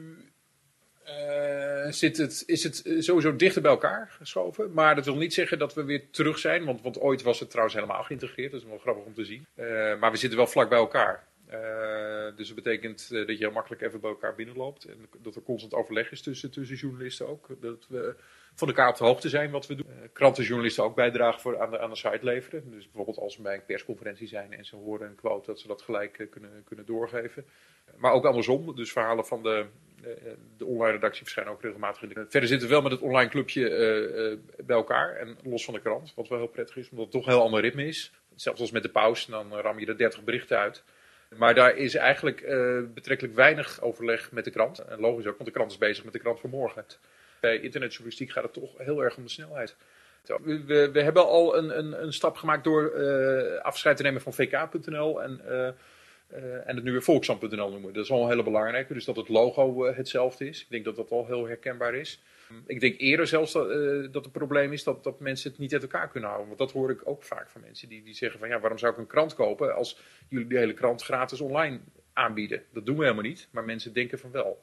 eh, 1.84 1.92
zit 1.92 2.16
het, 2.16 2.42
is 2.46 2.62
het 2.62 2.82
sowieso 2.98 3.36
dichter 3.36 3.62
bij 3.62 3.70
elkaar 3.70 4.14
geschoven. 4.18 4.72
Maar 4.72 4.94
dat 4.94 5.04
wil 5.04 5.16
niet 5.16 5.34
zeggen 5.34 5.58
dat 5.58 5.74
we 5.74 5.84
weer 5.84 6.10
terug 6.10 6.38
zijn. 6.38 6.64
Want, 6.64 6.82
want 6.82 7.00
ooit 7.00 7.22
was 7.22 7.40
het 7.40 7.48
trouwens 7.48 7.76
helemaal 7.76 8.02
geïntegreerd. 8.02 8.52
Dat 8.52 8.60
is 8.60 8.66
wel 8.66 8.78
grappig 8.78 9.04
om 9.04 9.14
te 9.14 9.24
zien. 9.24 9.46
Eh, 9.54 9.98
maar 9.98 10.10
we 10.10 10.16
zitten 10.16 10.38
wel 10.38 10.46
vlak 10.46 10.68
bij 10.68 10.78
elkaar. 10.78 11.28
Eh, 11.46 12.36
dus 12.36 12.46
dat 12.46 12.56
betekent 12.56 13.08
dat 13.10 13.28
je 13.28 13.36
heel 13.36 13.50
makkelijk 13.50 13.82
even 13.82 14.00
bij 14.00 14.10
elkaar 14.10 14.34
binnenloopt. 14.34 14.84
En 14.84 15.08
dat 15.22 15.36
er 15.36 15.42
constant 15.42 15.74
overleg 15.74 16.10
is 16.10 16.22
tussen, 16.22 16.50
tussen 16.50 16.76
journalisten 16.76 17.28
ook. 17.28 17.48
Dat 17.60 17.86
we 17.88 18.14
van 18.54 18.68
elkaar 18.68 18.88
op 18.88 18.96
de 18.96 19.04
hoogte 19.04 19.28
zijn 19.28 19.50
wat 19.50 19.66
we 19.66 19.74
doen. 19.74 19.86
Krantenjournalisten 20.12 20.84
ook 20.84 20.94
bijdragen 20.94 21.40
voor, 21.40 21.60
aan, 21.60 21.70
de, 21.70 21.78
aan 21.78 21.90
de 21.90 21.96
site 21.96 22.18
leveren. 22.22 22.70
Dus 22.70 22.84
bijvoorbeeld 22.84 23.18
als 23.18 23.36
we 23.36 23.42
bij 23.42 23.54
een 23.54 23.64
persconferentie 23.64 24.28
zijn 24.28 24.52
en 24.52 24.64
ze 24.64 24.76
horen 24.76 25.08
een 25.08 25.14
quote, 25.14 25.46
dat 25.46 25.60
ze 25.60 25.66
dat 25.66 25.82
gelijk 25.82 26.26
kunnen, 26.30 26.62
kunnen 26.64 26.86
doorgeven. 26.86 27.44
Maar 27.96 28.12
ook 28.12 28.24
andersom, 28.24 28.76
dus 28.76 28.92
verhalen 28.92 29.26
van 29.26 29.42
de, 29.42 29.66
de 30.56 30.64
online 30.64 30.92
redactie 30.92 31.22
verschijnen 31.22 31.52
ook 31.52 31.62
regelmatig 31.62 32.00
Verder 32.28 32.48
zitten 32.48 32.68
we 32.68 32.74
wel 32.74 32.82
met 32.82 32.92
het 32.92 33.00
online 33.00 33.30
clubje 33.30 33.68
eh, 33.68 34.32
eh, 34.32 34.38
bij 34.64 34.76
elkaar 34.76 35.16
en 35.16 35.36
los 35.42 35.64
van 35.64 35.74
de 35.74 35.80
krant, 35.80 36.12
wat 36.14 36.28
wel 36.28 36.38
heel 36.38 36.46
prettig 36.46 36.76
is, 36.76 36.90
omdat 36.90 37.04
het 37.04 37.14
toch 37.14 37.26
een 37.26 37.32
heel 37.32 37.42
ander 37.42 37.60
ritme 37.60 37.86
is. 37.86 38.12
Zelfs 38.34 38.60
als 38.60 38.70
met 38.70 38.82
de 38.82 38.88
pauze, 38.88 39.30
dan 39.30 39.54
ram 39.54 39.78
je 39.78 39.86
er 39.86 39.96
30 39.96 40.24
berichten 40.24 40.58
uit. 40.58 40.82
Maar 41.36 41.54
daar 41.54 41.76
is 41.76 41.94
eigenlijk 41.94 42.40
eh, 42.40 42.78
betrekkelijk 42.94 43.34
weinig 43.34 43.80
overleg 43.80 44.32
met 44.32 44.44
de 44.44 44.50
krant. 44.50 44.78
En 44.78 45.00
logisch 45.00 45.26
ook, 45.26 45.36
want 45.36 45.44
de 45.44 45.54
krant 45.54 45.70
is 45.70 45.78
bezig 45.78 46.04
met 46.04 46.12
de 46.12 46.18
krant 46.18 46.40
van 46.40 46.50
morgen. 46.50 46.84
Bij 47.40 47.60
internetjournalistiek 47.60 48.30
gaat 48.30 48.42
het 48.42 48.52
toch 48.52 48.78
heel 48.78 49.02
erg 49.02 49.16
om 49.16 49.22
de 49.22 49.30
snelheid. 49.30 49.76
We, 50.42 50.90
we, 50.92 51.02
hebben 51.02 51.26
al 51.26 51.56
een, 51.56 51.78
een, 51.78 52.02
een 52.02 52.12
stap 52.12 52.36
gemaakt 52.36 52.64
door 52.64 52.90
eh, 52.90 53.60
afscheid 53.62 53.96
te 53.96 54.02
nemen 54.02 54.20
van 54.20 54.32
vk.nl 54.32 55.22
en, 55.22 55.40
eh, 56.30 56.68
en 56.68 56.74
het 56.74 56.84
nu 56.84 56.92
weer 56.92 57.02
volkshand.nl 57.02 57.70
noemen. 57.70 57.92
Dat 57.92 58.04
is 58.04 58.10
al 58.10 58.22
een 58.22 58.28
hele 58.28 58.42
belangrijke, 58.42 58.94
dus 58.94 59.04
dat 59.04 59.16
het 59.16 59.28
logo 59.28 59.84
eh, 59.84 59.96
hetzelfde 59.96 60.48
is. 60.48 60.60
Ik 60.60 60.70
denk 60.70 60.84
dat 60.84 60.96
dat 60.96 61.10
al 61.10 61.26
heel 61.26 61.46
herkenbaar 61.46 61.94
is. 61.94 62.22
Ik 62.66 62.80
denk 62.80 63.00
eerder 63.00 63.26
zelfs 63.26 63.52
dat, 63.52 63.70
eh, 63.70 64.12
dat 64.12 64.24
het 64.24 64.32
probleem 64.32 64.72
is 64.72 64.84
dat, 64.84 65.04
dat 65.04 65.20
mensen 65.20 65.50
het 65.50 65.58
niet 65.58 65.72
uit 65.72 65.82
elkaar 65.82 66.08
kunnen 66.08 66.28
houden. 66.28 66.48
Want 66.48 66.58
dat 66.58 66.72
hoor 66.72 66.90
ik 66.90 67.00
ook 67.04 67.22
vaak 67.22 67.50
van 67.50 67.60
mensen 67.60 67.88
die, 67.88 68.02
die 68.02 68.14
zeggen 68.14 68.40
van 68.40 68.48
ja, 68.48 68.60
waarom 68.60 68.78
zou 68.78 68.92
ik 68.92 68.98
een 68.98 69.06
krant 69.06 69.34
kopen 69.34 69.74
als 69.74 70.00
jullie 70.28 70.46
de 70.46 70.58
hele 70.58 70.74
krant 70.74 71.02
gratis 71.02 71.40
online 71.40 71.80
aanbieden? 72.12 72.62
Dat 72.72 72.86
doen 72.86 72.96
we 72.96 73.02
helemaal 73.02 73.24
niet, 73.24 73.48
maar 73.50 73.64
mensen 73.64 73.92
denken 73.92 74.18
van 74.18 74.30
wel. 74.30 74.62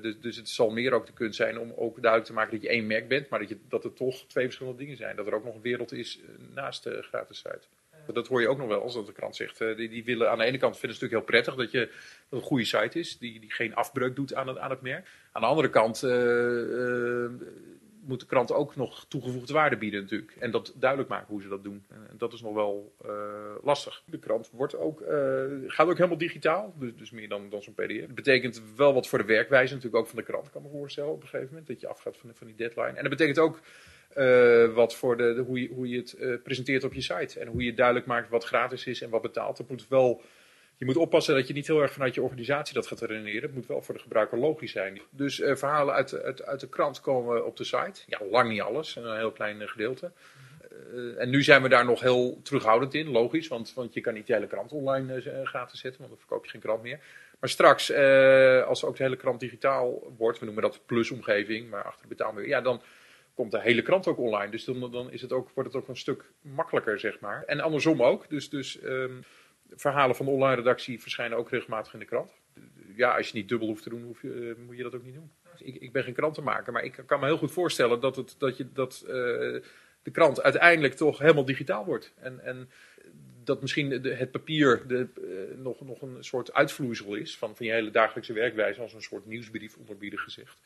Dus, 0.00 0.20
dus 0.20 0.36
het 0.36 0.48
zal 0.48 0.70
meer 0.70 0.92
ook 0.92 1.06
de 1.06 1.12
kunst 1.12 1.36
zijn 1.36 1.58
om 1.58 1.72
ook 1.76 1.94
duidelijk 1.94 2.24
te 2.24 2.32
maken 2.32 2.52
dat 2.52 2.62
je 2.62 2.68
één 2.68 2.86
merk 2.86 3.08
bent, 3.08 3.28
maar 3.28 3.38
dat, 3.38 3.48
je, 3.48 3.58
dat 3.68 3.84
er 3.84 3.92
toch 3.92 4.26
twee 4.26 4.44
verschillende 4.44 4.78
dingen 4.78 4.96
zijn. 4.96 5.16
Dat 5.16 5.26
er 5.26 5.34
ook 5.34 5.44
nog 5.44 5.54
een 5.54 5.60
wereld 5.60 5.92
is 5.92 6.20
naast 6.54 6.82
de 6.82 7.02
gratis 7.02 7.38
site. 7.38 7.66
Dat 8.14 8.28
hoor 8.28 8.40
je 8.40 8.48
ook 8.48 8.58
nog 8.58 8.68
wel, 8.68 8.82
als 8.82 8.94
dat 8.94 9.06
de 9.06 9.12
krant 9.12 9.36
zegt. 9.36 9.60
eh, 9.60 9.76
die, 9.76 9.88
die 9.88 10.04
willen 10.04 10.30
aan 10.30 10.38
de 10.38 10.44
ene 10.44 10.58
kant 10.58 10.78
vinden 10.78 10.98
ze 10.98 11.04
het 11.04 11.12
natuurlijk 11.12 11.42
heel 11.42 11.42
prettig 11.42 11.54
dat 11.54 11.70
je 11.70 11.94
een 12.30 12.40
goede 12.40 12.64
site 12.64 12.98
is, 12.98 13.18
die, 13.18 13.40
die 13.40 13.52
geen 13.52 13.74
afbreuk 13.74 14.16
doet 14.16 14.34
aan 14.34 14.48
het, 14.48 14.58
aan 14.58 14.70
het 14.70 14.80
merk. 14.80 15.08
Aan 15.32 15.42
de 15.42 15.48
andere 15.48 15.70
kant 15.70 16.02
eh, 16.02 17.24
eh, 17.24 17.30
moet 18.06 18.20
de 18.20 18.26
krant 18.26 18.52
ook 18.52 18.76
nog 18.76 19.04
toegevoegde 19.08 19.52
waarde 19.52 19.76
bieden 19.76 20.00
natuurlijk. 20.00 20.36
En 20.38 20.50
dat 20.50 20.72
duidelijk 20.74 21.10
maken 21.10 21.26
hoe 21.28 21.42
ze 21.42 21.48
dat 21.48 21.64
doen. 21.64 21.84
En 21.88 22.14
dat 22.18 22.32
is 22.32 22.40
nog 22.40 22.54
wel 22.54 22.94
eh, 23.04 23.10
lastig. 23.62 24.02
De 24.06 24.18
krant 24.18 24.50
wordt 24.52 24.76
ook, 24.76 25.00
eh, 25.00 25.44
gaat 25.66 25.88
ook 25.88 25.96
helemaal 25.96 26.18
digitaal, 26.18 26.74
dus, 26.78 26.90
dus 26.96 27.10
meer 27.10 27.28
dan, 27.28 27.50
dan 27.50 27.62
zo'n 27.62 27.74
pdf. 27.74 28.06
Dat 28.06 28.14
betekent 28.14 28.62
wel 28.76 28.94
wat 28.94 29.08
voor 29.08 29.18
de 29.18 29.24
werkwijze 29.24 29.74
natuurlijk 29.74 30.02
ook 30.02 30.08
van 30.08 30.18
de 30.18 30.24
krant, 30.24 30.50
kan 30.50 30.62
me 30.62 30.68
voorstellen 30.68 31.10
op 31.10 31.22
een 31.22 31.28
gegeven 31.28 31.48
moment. 31.48 31.66
Dat 31.66 31.80
je 31.80 31.88
afgaat 31.88 32.16
van, 32.16 32.30
van 32.34 32.46
die 32.46 32.56
deadline. 32.56 32.96
En 32.96 33.02
dat 33.02 33.10
betekent 33.10 33.38
ook 33.38 33.60
eh, 34.14 34.74
wat 34.74 34.94
voor 34.94 35.16
de, 35.16 35.34
de, 35.34 35.40
hoe, 35.40 35.62
je, 35.62 35.68
hoe 35.68 35.88
je 35.88 35.96
het 35.96 36.42
presenteert 36.42 36.84
op 36.84 36.94
je 36.94 37.00
site. 37.00 37.40
En 37.40 37.46
hoe 37.46 37.64
je 37.64 37.74
duidelijk 37.74 38.06
maakt 38.06 38.28
wat 38.28 38.44
gratis 38.44 38.86
is 38.86 39.02
en 39.02 39.10
wat 39.10 39.22
betaald. 39.22 39.56
Dat 39.56 39.68
moet 39.68 39.88
wel... 39.88 40.22
Je 40.78 40.84
moet 40.84 40.96
oppassen 40.96 41.34
dat 41.34 41.48
je 41.48 41.54
niet 41.54 41.66
heel 41.66 41.80
erg 41.82 41.92
vanuit 41.92 42.14
je 42.14 42.22
organisatie 42.22 42.74
dat 42.74 42.86
gaat 42.86 43.00
redeneren. 43.00 43.42
Het 43.42 43.54
moet 43.54 43.66
wel 43.66 43.82
voor 43.82 43.94
de 43.94 44.00
gebruiker 44.00 44.38
logisch 44.38 44.72
zijn. 44.72 45.00
Dus 45.10 45.40
eh, 45.40 45.54
verhalen 45.54 45.94
uit, 45.94 46.42
uit, 46.42 46.60
de 46.60 46.68
krant 46.68 47.00
komen 47.00 47.46
op 47.46 47.56
de 47.56 47.64
site. 47.64 48.02
Ja, 48.06 48.20
lang 48.30 48.50
niet 48.50 48.60
alles, 48.60 48.96
een 48.96 49.16
heel 49.16 49.32
klein 49.32 49.60
eh, 49.60 49.68
gedeelte. 49.68 50.12
Eh, 50.70 51.20
en 51.20 51.30
nu 51.30 51.42
zijn 51.42 51.62
we 51.62 51.68
daar 51.68 51.84
nog 51.84 52.00
heel 52.00 52.40
terughoudend 52.42 52.94
in, 52.94 53.08
logisch. 53.08 53.48
Want, 53.48 53.74
want 53.74 53.94
je 53.94 54.00
kan 54.00 54.14
niet 54.14 54.26
de 54.26 54.32
hele 54.32 54.46
krant 54.46 54.72
online 54.72 55.20
eh, 55.20 55.46
gratis 55.46 55.80
zetten, 55.80 56.00
want 56.00 56.12
dan 56.12 56.20
verkoop 56.20 56.44
je 56.44 56.50
geen 56.50 56.60
krant 56.60 56.82
meer. 56.82 57.00
Maar 57.40 57.50
straks, 57.50 57.92
als 58.66 58.84
ook 58.84 58.96
de 58.96 59.02
hele 59.02 59.16
krant 59.16 59.40
digitaal 59.40 60.14
wordt, 60.16 60.38
we 60.38 60.44
noemen 60.44 60.62
dat 60.62 60.80
plusomgeving, 60.86 61.70
maar 61.70 61.84
achter 61.84 62.02
de 62.02 62.08
betaalmuur, 62.08 62.48
ja, 62.48 62.60
dan 62.60 62.82
komt 63.34 63.50
de 63.50 63.60
hele 63.60 63.82
krant 63.82 64.06
ook 64.06 64.18
online. 64.18 64.50
Dus 64.50 64.64
dan, 64.64 64.90
dan 64.90 65.10
is 65.10 65.22
het 65.22 65.32
ook, 65.32 65.50
wordt 65.54 65.72
het 65.72 65.82
ook 65.82 65.88
een 65.88 65.96
stuk 65.96 66.24
makkelijker, 66.40 67.00
zeg 67.00 67.20
maar. 67.20 67.44
En 67.46 67.60
andersom 67.60 68.02
ook. 68.02 68.28
Dus, 68.28 68.48
dus 68.48 68.80
ehm, 68.80 69.12
verhalen 69.70 70.16
van 70.16 70.26
de 70.26 70.32
online 70.32 70.56
redactie 70.56 71.00
verschijnen 71.00 71.38
ook 71.38 71.50
regelmatig 71.50 71.92
in 71.92 71.98
de 71.98 72.04
krant. 72.04 72.34
Ja, 72.94 73.16
als 73.16 73.28
je 73.28 73.36
niet 73.36 73.48
dubbel 73.48 73.68
hoeft 73.68 73.82
te 73.82 73.88
doen, 73.88 74.02
hoef 74.02 74.22
je, 74.22 74.54
eh, 74.56 74.64
moet 74.66 74.76
je 74.76 74.82
dat 74.82 74.94
ook 74.94 75.04
niet 75.04 75.14
doen. 75.14 75.30
Ik, 75.58 75.76
ik 75.76 75.92
ben 75.92 76.02
geen 76.02 76.14
krantenmaker, 76.14 76.72
maar 76.72 76.84
ik 76.84 77.02
kan 77.06 77.20
me 77.20 77.26
heel 77.26 77.36
goed 77.36 77.52
voorstellen 77.52 78.00
dat, 78.00 78.16
het, 78.16 78.34
dat, 78.38 78.56
je, 78.56 78.72
dat 78.72 79.04
eh, 79.06 79.12
de 80.02 80.10
krant 80.12 80.42
uiteindelijk 80.42 80.94
toch 80.94 81.18
helemaal 81.18 81.44
digitaal 81.44 81.84
wordt. 81.84 82.14
En, 82.16 82.40
en 82.44 82.70
dat 83.44 83.60
misschien 83.60 84.02
de, 84.02 84.14
het 84.14 84.30
papier 84.30 84.86
de, 84.86 85.08
eh, 85.16 85.58
nog, 85.58 85.80
nog 85.80 86.02
een 86.02 86.24
soort 86.24 86.52
uitvloeisel 86.52 87.14
is 87.14 87.38
van, 87.38 87.56
van 87.56 87.66
je 87.66 87.72
hele 87.72 87.90
dagelijkse 87.90 88.32
werkwijze, 88.32 88.80
als 88.80 88.94
een 88.94 89.02
soort 89.02 89.26
nieuwsbrief 89.26 89.76
onderbiedig 89.76 90.20
gezegd. 90.20 90.60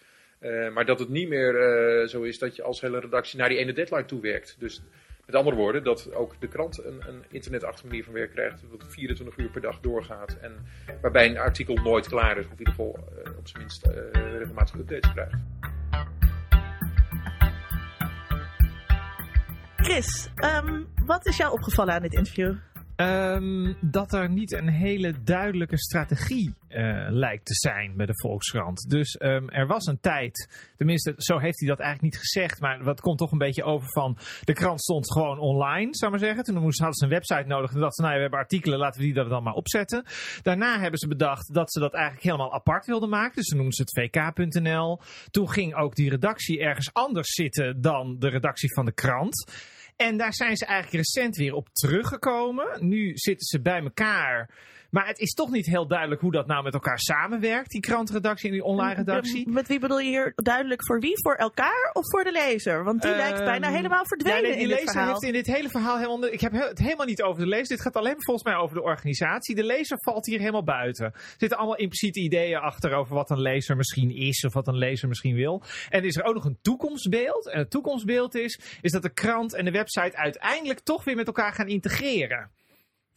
Maar 0.72 0.86
dat 0.86 0.98
het 0.98 1.08
niet 1.08 1.28
meer 1.28 2.08
zo 2.08 2.22
is 2.22 2.38
dat 2.38 2.56
je 2.56 2.62
als 2.62 2.80
hele 2.80 3.00
redactie 3.00 3.38
naar 3.38 3.48
die 3.48 3.58
ene 3.58 3.72
deadline 3.72 4.04
toe 4.04 4.20
werkt. 4.20 4.56
Dus 4.58 4.82
Met 5.30 5.38
andere 5.38 5.56
woorden, 5.56 5.84
dat 5.84 6.14
ook 6.14 6.40
de 6.40 6.48
krant 6.48 6.84
een, 6.84 7.02
een 7.08 7.24
internetachtige 7.28 7.86
manier 7.86 8.04
van 8.04 8.12
werk 8.12 8.30
krijgt, 8.30 8.62
dat 8.70 8.84
24 8.88 9.36
uur 9.36 9.50
per 9.50 9.60
dag 9.60 9.80
doorgaat 9.80 10.36
en 10.40 10.52
waarbij 11.00 11.30
een 11.30 11.38
artikel 11.38 11.74
nooit 11.74 12.08
klaar 12.08 12.38
is, 12.38 12.44
of 12.44 12.52
in 12.52 12.58
ieder 12.58 12.74
geval 12.74 12.98
uh, 12.98 13.38
op 13.38 13.48
zijn 13.48 13.62
minst 13.62 13.86
uh, 13.86 13.92
regelmatig 14.12 14.74
updates 14.74 15.12
krijgt. 15.12 15.36
Chris, 19.76 20.30
um, 20.64 20.88
wat 21.06 21.26
is 21.26 21.36
jou 21.36 21.52
opgevallen 21.52 21.94
aan 21.94 22.02
dit 22.02 22.14
interview? 22.14 22.54
Um, 23.00 23.76
dat 23.80 24.12
er 24.12 24.30
niet 24.30 24.52
een 24.52 24.68
hele 24.68 25.22
duidelijke 25.22 25.78
strategie 25.78 26.54
uh, 26.68 27.06
lijkt 27.10 27.44
te 27.44 27.54
zijn 27.54 27.96
bij 27.96 28.06
de 28.06 28.12
Volkskrant. 28.14 28.90
Dus 28.90 29.16
um, 29.20 29.48
er 29.48 29.66
was 29.66 29.86
een 29.86 30.00
tijd, 30.00 30.48
tenminste 30.76 31.14
zo 31.16 31.38
heeft 31.38 31.60
hij 31.60 31.68
dat 31.68 31.78
eigenlijk 31.78 32.12
niet 32.12 32.22
gezegd, 32.22 32.60
maar 32.60 32.84
wat 32.84 33.00
komt 33.00 33.18
toch 33.18 33.32
een 33.32 33.38
beetje 33.38 33.62
over 33.62 33.88
van 33.88 34.18
de 34.44 34.52
krant 34.52 34.82
stond 34.82 35.12
gewoon 35.12 35.38
online, 35.38 35.88
zou 35.90 36.10
maar 36.10 36.20
zeggen. 36.20 36.44
Toen 36.44 36.62
moesten, 36.62 36.84
hadden 36.84 36.98
ze 36.98 37.04
een 37.04 37.18
website 37.20 37.54
nodig 37.54 37.72
en 37.72 37.80
dachten 37.80 37.96
ze, 37.96 38.02
nou 38.02 38.14
we 38.14 38.20
hebben 38.20 38.38
artikelen, 38.38 38.78
laten 38.78 39.00
we 39.00 39.06
die 39.06 39.28
dan 39.28 39.42
maar 39.42 39.54
opzetten. 39.54 40.04
Daarna 40.42 40.80
hebben 40.80 40.98
ze 40.98 41.08
bedacht 41.08 41.54
dat 41.54 41.72
ze 41.72 41.80
dat 41.80 41.94
eigenlijk 41.94 42.24
helemaal 42.24 42.52
apart 42.52 42.86
wilden 42.86 43.08
maken, 43.08 43.34
dus 43.34 43.46
ze 43.46 43.54
noemden 43.54 43.74
ze 43.74 43.82
het 43.82 44.10
vk.nl. 44.12 45.00
Toen 45.30 45.50
ging 45.50 45.74
ook 45.74 45.94
die 45.94 46.10
redactie 46.10 46.60
ergens 46.60 46.92
anders 46.92 47.32
zitten 47.32 47.80
dan 47.80 48.16
de 48.18 48.28
redactie 48.28 48.74
van 48.74 48.84
de 48.84 48.92
krant. 48.92 49.68
En 50.00 50.16
daar 50.16 50.34
zijn 50.34 50.56
ze 50.56 50.64
eigenlijk 50.66 51.04
recent 51.04 51.36
weer 51.36 51.54
op 51.54 51.68
teruggekomen. 51.72 52.88
Nu 52.88 53.16
zitten 53.16 53.46
ze 53.46 53.60
bij 53.60 53.80
elkaar. 53.80 54.50
Maar 54.90 55.06
het 55.06 55.18
is 55.18 55.32
toch 55.32 55.50
niet 55.50 55.66
heel 55.66 55.86
duidelijk 55.86 56.20
hoe 56.20 56.32
dat 56.32 56.46
nou 56.46 56.62
met 56.62 56.74
elkaar 56.74 56.98
samenwerkt, 56.98 57.70
die 57.70 57.80
krantredactie 57.80 58.48
en 58.48 58.54
die 58.54 58.64
online 58.64 58.94
redactie. 58.94 59.48
Met 59.48 59.68
wie 59.68 59.78
bedoel 59.78 59.98
je 59.98 60.08
hier 60.08 60.32
duidelijk 60.34 60.86
voor 60.86 61.00
wie? 61.00 61.12
Voor 61.22 61.34
elkaar 61.34 61.90
of 61.92 62.10
voor 62.10 62.24
de 62.24 62.32
lezer? 62.32 62.84
Want 62.84 63.02
die 63.02 63.10
um, 63.10 63.16
lijkt 63.16 63.44
bijna 63.44 63.68
helemaal 63.70 64.06
verdwenen 64.06 64.42
ja, 64.42 64.48
nee, 64.48 64.52
die 64.52 64.62
in 64.62 64.68
lezer 64.68 64.94
dit 64.94 65.06
heeft 65.06 65.22
in 65.22 65.32
dit 65.32 65.46
hele 65.46 65.68
verhaal 65.68 65.96
helemaal... 65.96 66.24
Ik 66.24 66.40
heb 66.40 66.52
het 66.52 66.78
helemaal 66.78 67.06
niet 67.06 67.22
over 67.22 67.42
de 67.42 67.48
lezer. 67.48 67.68
Dit 67.76 67.80
gaat 67.80 67.96
alleen 67.96 68.14
volgens 68.18 68.46
mij 68.46 68.56
over 68.56 68.76
de 68.76 68.82
organisatie. 68.82 69.54
De 69.54 69.64
lezer 69.64 69.98
valt 70.00 70.26
hier 70.26 70.38
helemaal 70.38 70.64
buiten. 70.64 71.04
Er 71.04 71.34
zitten 71.36 71.58
allemaal 71.58 71.76
impliciete 71.76 72.20
ideeën 72.20 72.58
achter 72.58 72.92
over 72.92 73.14
wat 73.14 73.30
een 73.30 73.40
lezer 73.40 73.76
misschien 73.76 74.10
is 74.10 74.44
of 74.44 74.52
wat 74.52 74.68
een 74.68 74.78
lezer 74.78 75.08
misschien 75.08 75.34
wil. 75.34 75.62
En 75.88 76.04
is 76.04 76.16
er 76.16 76.24
ook 76.24 76.34
nog 76.34 76.44
een 76.44 76.58
toekomstbeeld. 76.62 77.48
En 77.48 77.58
het 77.58 77.70
toekomstbeeld 77.70 78.34
is, 78.34 78.60
is 78.80 78.92
dat 78.92 79.02
de 79.02 79.12
krant 79.12 79.54
en 79.54 79.64
de 79.64 79.70
website 79.70 80.16
uiteindelijk 80.16 80.80
toch 80.80 81.04
weer 81.04 81.16
met 81.16 81.26
elkaar 81.26 81.52
gaan 81.52 81.68
integreren. 81.68 82.50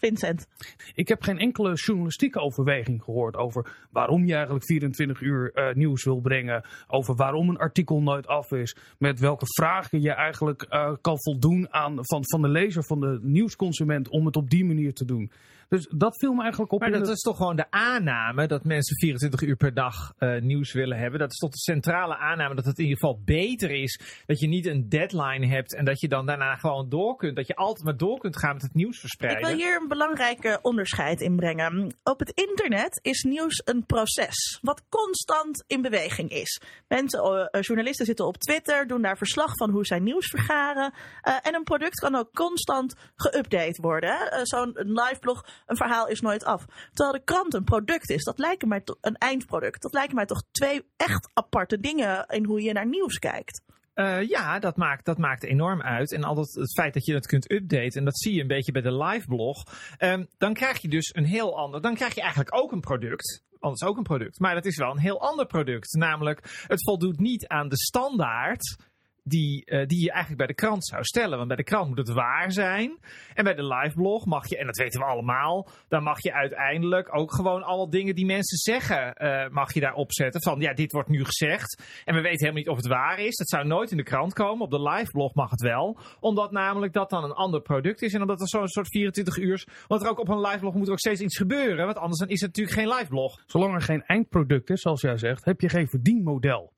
Vincent. 0.04 0.48
Ik 0.94 1.08
heb 1.08 1.22
geen 1.22 1.38
enkele 1.38 1.74
journalistieke 1.74 2.40
overweging 2.40 3.04
gehoord 3.04 3.36
over 3.36 3.88
waarom 3.92 4.26
je 4.26 4.34
eigenlijk 4.34 4.66
24 4.66 5.22
uur 5.22 5.52
uh, 5.54 5.74
nieuws 5.74 6.04
wil 6.04 6.20
brengen. 6.20 6.64
Over 6.88 7.16
waarom 7.16 7.50
een 7.50 7.58
artikel 7.58 8.02
nooit 8.02 8.28
af 8.28 8.52
is. 8.52 8.76
Met 8.98 9.20
welke 9.20 9.46
vragen 9.46 10.02
je 10.02 10.12
eigenlijk 10.12 10.68
uh, 10.70 10.94
kan 11.02 11.22
voldoen 11.22 11.74
aan 11.74 11.96
van, 12.02 12.22
van 12.26 12.42
de 12.42 12.48
lezer, 12.48 12.84
van 12.84 13.00
de 13.00 13.20
nieuwsconsument 13.22 14.10
om 14.10 14.26
het 14.26 14.36
op 14.36 14.50
die 14.50 14.66
manier 14.66 14.94
te 14.94 15.06
doen. 15.06 15.32
Dus 15.70 15.88
dat 15.96 16.18
viel 16.18 16.34
me 16.34 16.42
eigenlijk 16.42 16.72
op. 16.72 16.80
Maar 16.80 16.92
dat 16.92 17.08
is 17.10 17.22
toch 17.22 17.38
gewoon 17.38 17.56
de 17.56 17.72
aanname 17.72 18.48
dat 18.48 18.64
mensen 18.64 18.98
24 18.98 19.42
uur 19.42 19.56
per 19.56 19.74
dag 19.74 20.14
uh, 20.20 20.42
nieuws 20.42 20.74
willen 20.74 20.98
hebben. 20.98 21.20
Dat 21.20 21.32
is 21.32 21.38
toch 21.38 21.52
de 21.52 21.58
centrale 21.58 22.18
aanname 22.18 22.56
dat 22.56 22.66
het 22.66 22.78
in 22.78 22.84
ieder 22.84 23.00
geval 23.00 23.22
beter 23.26 23.72
is. 23.72 24.00
Dat 24.26 24.40
je 24.40 24.48
niet 24.48 24.66
een 24.66 24.90
deadline 24.90 25.48
hebt 25.48 25.76
en 25.76 25.86
dat 25.86 26.00
je 26.00 26.08
dan 26.08 26.26
daarna 26.26 26.56
gewoon 26.56 26.90
door 26.90 27.16
kunt. 27.16 27.36
Dat 27.36 27.48
je 27.48 27.56
altijd 27.56 27.86
maar 27.86 27.98
door 27.98 28.20
kunt 28.20 28.38
gaan 28.38 28.54
met 28.54 28.62
het 28.62 28.74
nieuws 28.74 29.00
verspreiden. 29.00 29.42
Ik 29.42 29.56
wil 29.56 29.66
hier 29.66 29.82
een 29.82 29.88
belangrijke 29.88 30.60
onderscheid 30.62 31.22
inbrengen. 31.22 31.96
Op 32.04 32.20
het 32.20 32.30
internet 32.30 33.00
is 33.02 33.24
nieuws 33.24 33.62
een 33.66 33.86
proces. 33.86 34.60
Wat 34.62 34.84
constant 34.90 35.64
in 35.68 35.82
beweging 35.82 36.30
is. 36.30 36.62
Mensen, 36.88 37.50
uh, 37.52 37.62
journalisten 37.62 38.06
zitten 38.06 38.26
op 38.26 38.38
Twitter, 38.38 38.88
doen 38.88 39.02
daar 39.02 39.18
verslag 39.18 39.58
van 39.58 39.70
hoe 39.70 39.86
zij 39.86 40.00
nieuws 40.00 40.28
vergaren. 40.28 40.94
Uh, 40.94 41.38
en 41.42 41.56
een 41.56 41.64
product 41.64 42.00
kan 42.00 42.16
ook 42.16 42.34
constant 42.34 42.96
geüpdate 43.16 43.82
worden. 43.82 44.46
Zo'n 44.46 44.72
live 44.74 45.20
blog 45.20 45.46
een 45.66 45.76
verhaal 45.76 46.08
is 46.08 46.22
nooit 46.22 46.46
af. 46.46 46.66
Terwijl 46.94 47.18
de 47.18 47.24
krant 47.24 47.54
een 47.54 47.64
product 47.64 48.10
is, 48.10 48.24
dat 48.24 48.40
lijken 48.40 48.68
mij 48.68 48.82
een 49.02 49.18
eindproduct. 49.18 49.82
Dat 49.82 49.94
lijken 49.94 50.16
mij 50.16 50.26
toch 50.26 50.44
twee 50.52 50.86
echt 50.98 51.30
aparte 51.34 51.80
dingen 51.80 52.26
in 52.28 52.46
hoe 52.46 52.62
je 52.62 52.74
naar 52.74 52.88
nieuws 52.88 53.20
kijkt. 53.20 53.62
Uh, 53.96 54.28
ja, 54.28 54.60
dat 54.60 54.78
maakt, 54.78 55.06
dat 55.06 55.18
maakt 55.18 55.44
enorm 55.44 55.82
uit. 55.82 56.12
En 56.14 56.24
altijd 56.24 56.54
het 56.54 56.74
feit 56.74 56.94
dat 56.94 57.06
je 57.06 57.14
dat 57.14 57.26
kunt 57.26 57.52
updaten, 57.52 58.00
en 58.00 58.06
dat 58.06 58.20
zie 58.20 58.34
je 58.34 58.42
een 58.42 58.48
beetje 58.48 58.72
bij 58.72 58.82
de 58.82 59.04
live 59.04 59.28
blog, 59.28 59.64
um, 60.00 60.28
dan 60.38 60.54
krijg 60.54 60.82
je 60.82 60.88
dus 60.88 61.16
een 61.16 61.26
heel 61.26 61.58
ander. 61.58 61.82
Dan 61.82 61.96
krijg 61.96 62.16
je 62.16 62.22
eigenlijk 62.22 62.56
ook 62.56 62.72
een 62.72 62.80
product. 62.80 63.44
Anders 63.60 63.84
ook 63.84 63.98
een 63.98 64.04
product. 64.04 64.40
Maar 64.40 64.56
dat 64.56 64.66
is 64.66 64.78
wel 64.78 64.92
een 64.92 65.00
heel 65.00 65.22
ander 65.22 65.46
product. 65.46 65.94
Namelijk, 65.94 66.64
het 66.68 66.84
voldoet 66.84 67.20
niet 67.20 67.48
aan 67.48 67.70
de 67.70 67.78
standaard 67.78 68.76
die, 69.24 69.64
uh, 69.66 69.86
die 69.86 70.02
je 70.02 70.10
eigenlijk 70.10 70.38
bij 70.38 70.48
de 70.48 70.54
krant 70.54 70.86
zou 70.86 71.04
stellen. 71.04 71.36
Want 71.36 71.48
bij 71.48 71.58
de 71.58 71.64
krant 71.64 71.88
moet 71.88 71.98
het 71.98 72.10
waar 72.10 72.52
zijn. 72.52 72.98
En 73.34 73.44
bij 73.44 73.54
de 73.54 73.68
liveblog 73.68 74.26
mag 74.26 74.50
je, 74.50 74.58
en 74.58 74.66
dat 74.66 74.78
weten 74.78 75.00
we 75.00 75.06
allemaal, 75.06 75.70
dan 75.88 76.04
mag 76.04 76.22
je 76.22 76.34
uiteindelijk 76.34 77.16
ook 77.16 77.34
gewoon 77.34 77.64
alle 77.64 77.90
dingen 77.90 78.16
die 78.16 78.26
mensen 78.26 78.58
zeggen, 78.58 79.16
uh, 79.18 79.50
mag 79.50 79.74
je 79.74 79.80
daar 79.80 79.94
opzetten. 79.94 80.42
Van 80.42 80.60
ja, 80.60 80.74
dit 80.74 80.92
wordt 80.92 81.10
nu 81.10 81.26
gezegd. 81.26 81.84
En 82.06 82.16
we 82.16 82.22
weten 82.22 82.40
helemaal 82.40 82.60
niet 82.60 82.70
of 82.70 82.78
het 82.78 82.88
waar 82.88 83.20
is. 83.20 83.38
Dat 83.38 83.50
zou 83.50 83.66
nooit 83.66 83.92
in 83.92 83.98
de 83.98 84.04
krant 84.04 84.34
komen. 84.34 84.66
Op 84.66 84.72
de 84.72 84.82
liveblog 84.82 85.34
mag 85.34 85.50
het 85.50 85.62
wel. 85.62 86.00
Omdat 86.20 86.52
namelijk 86.52 86.94
dat 86.94 87.10
dan 87.10 87.24
een 87.24 87.34
ander 87.34 87.62
product 87.62 88.02
is. 88.02 88.14
En 88.14 88.22
omdat 88.22 88.42
er 88.42 88.48
zo'n 88.48 88.68
soort 88.68 88.88
24 88.88 89.38
uur. 89.38 89.68
Want 89.88 90.02
er 90.02 90.10
ook 90.10 90.20
op 90.20 90.30
een 90.30 90.42
liveblog 90.42 90.74
moet 90.74 90.86
er 90.86 90.92
ook 90.92 91.00
steeds 91.00 91.22
iets 91.22 91.38
gebeuren. 91.38 91.86
Want 91.86 91.98
anders 91.98 92.20
dan 92.20 92.30
is 92.30 92.42
het 92.42 92.58
natuurlijk 92.58 92.78
geen 92.78 92.98
liveblog. 92.98 93.44
Zolang 93.46 93.74
er 93.74 93.82
geen 93.82 94.04
eindproduct 94.04 94.70
is, 94.70 94.82
zoals 94.82 95.02
jij 95.02 95.18
zegt, 95.18 95.46
heb 95.46 95.62
je 95.62 95.70
geen 95.70 95.88
verdienmodel. 95.88 96.72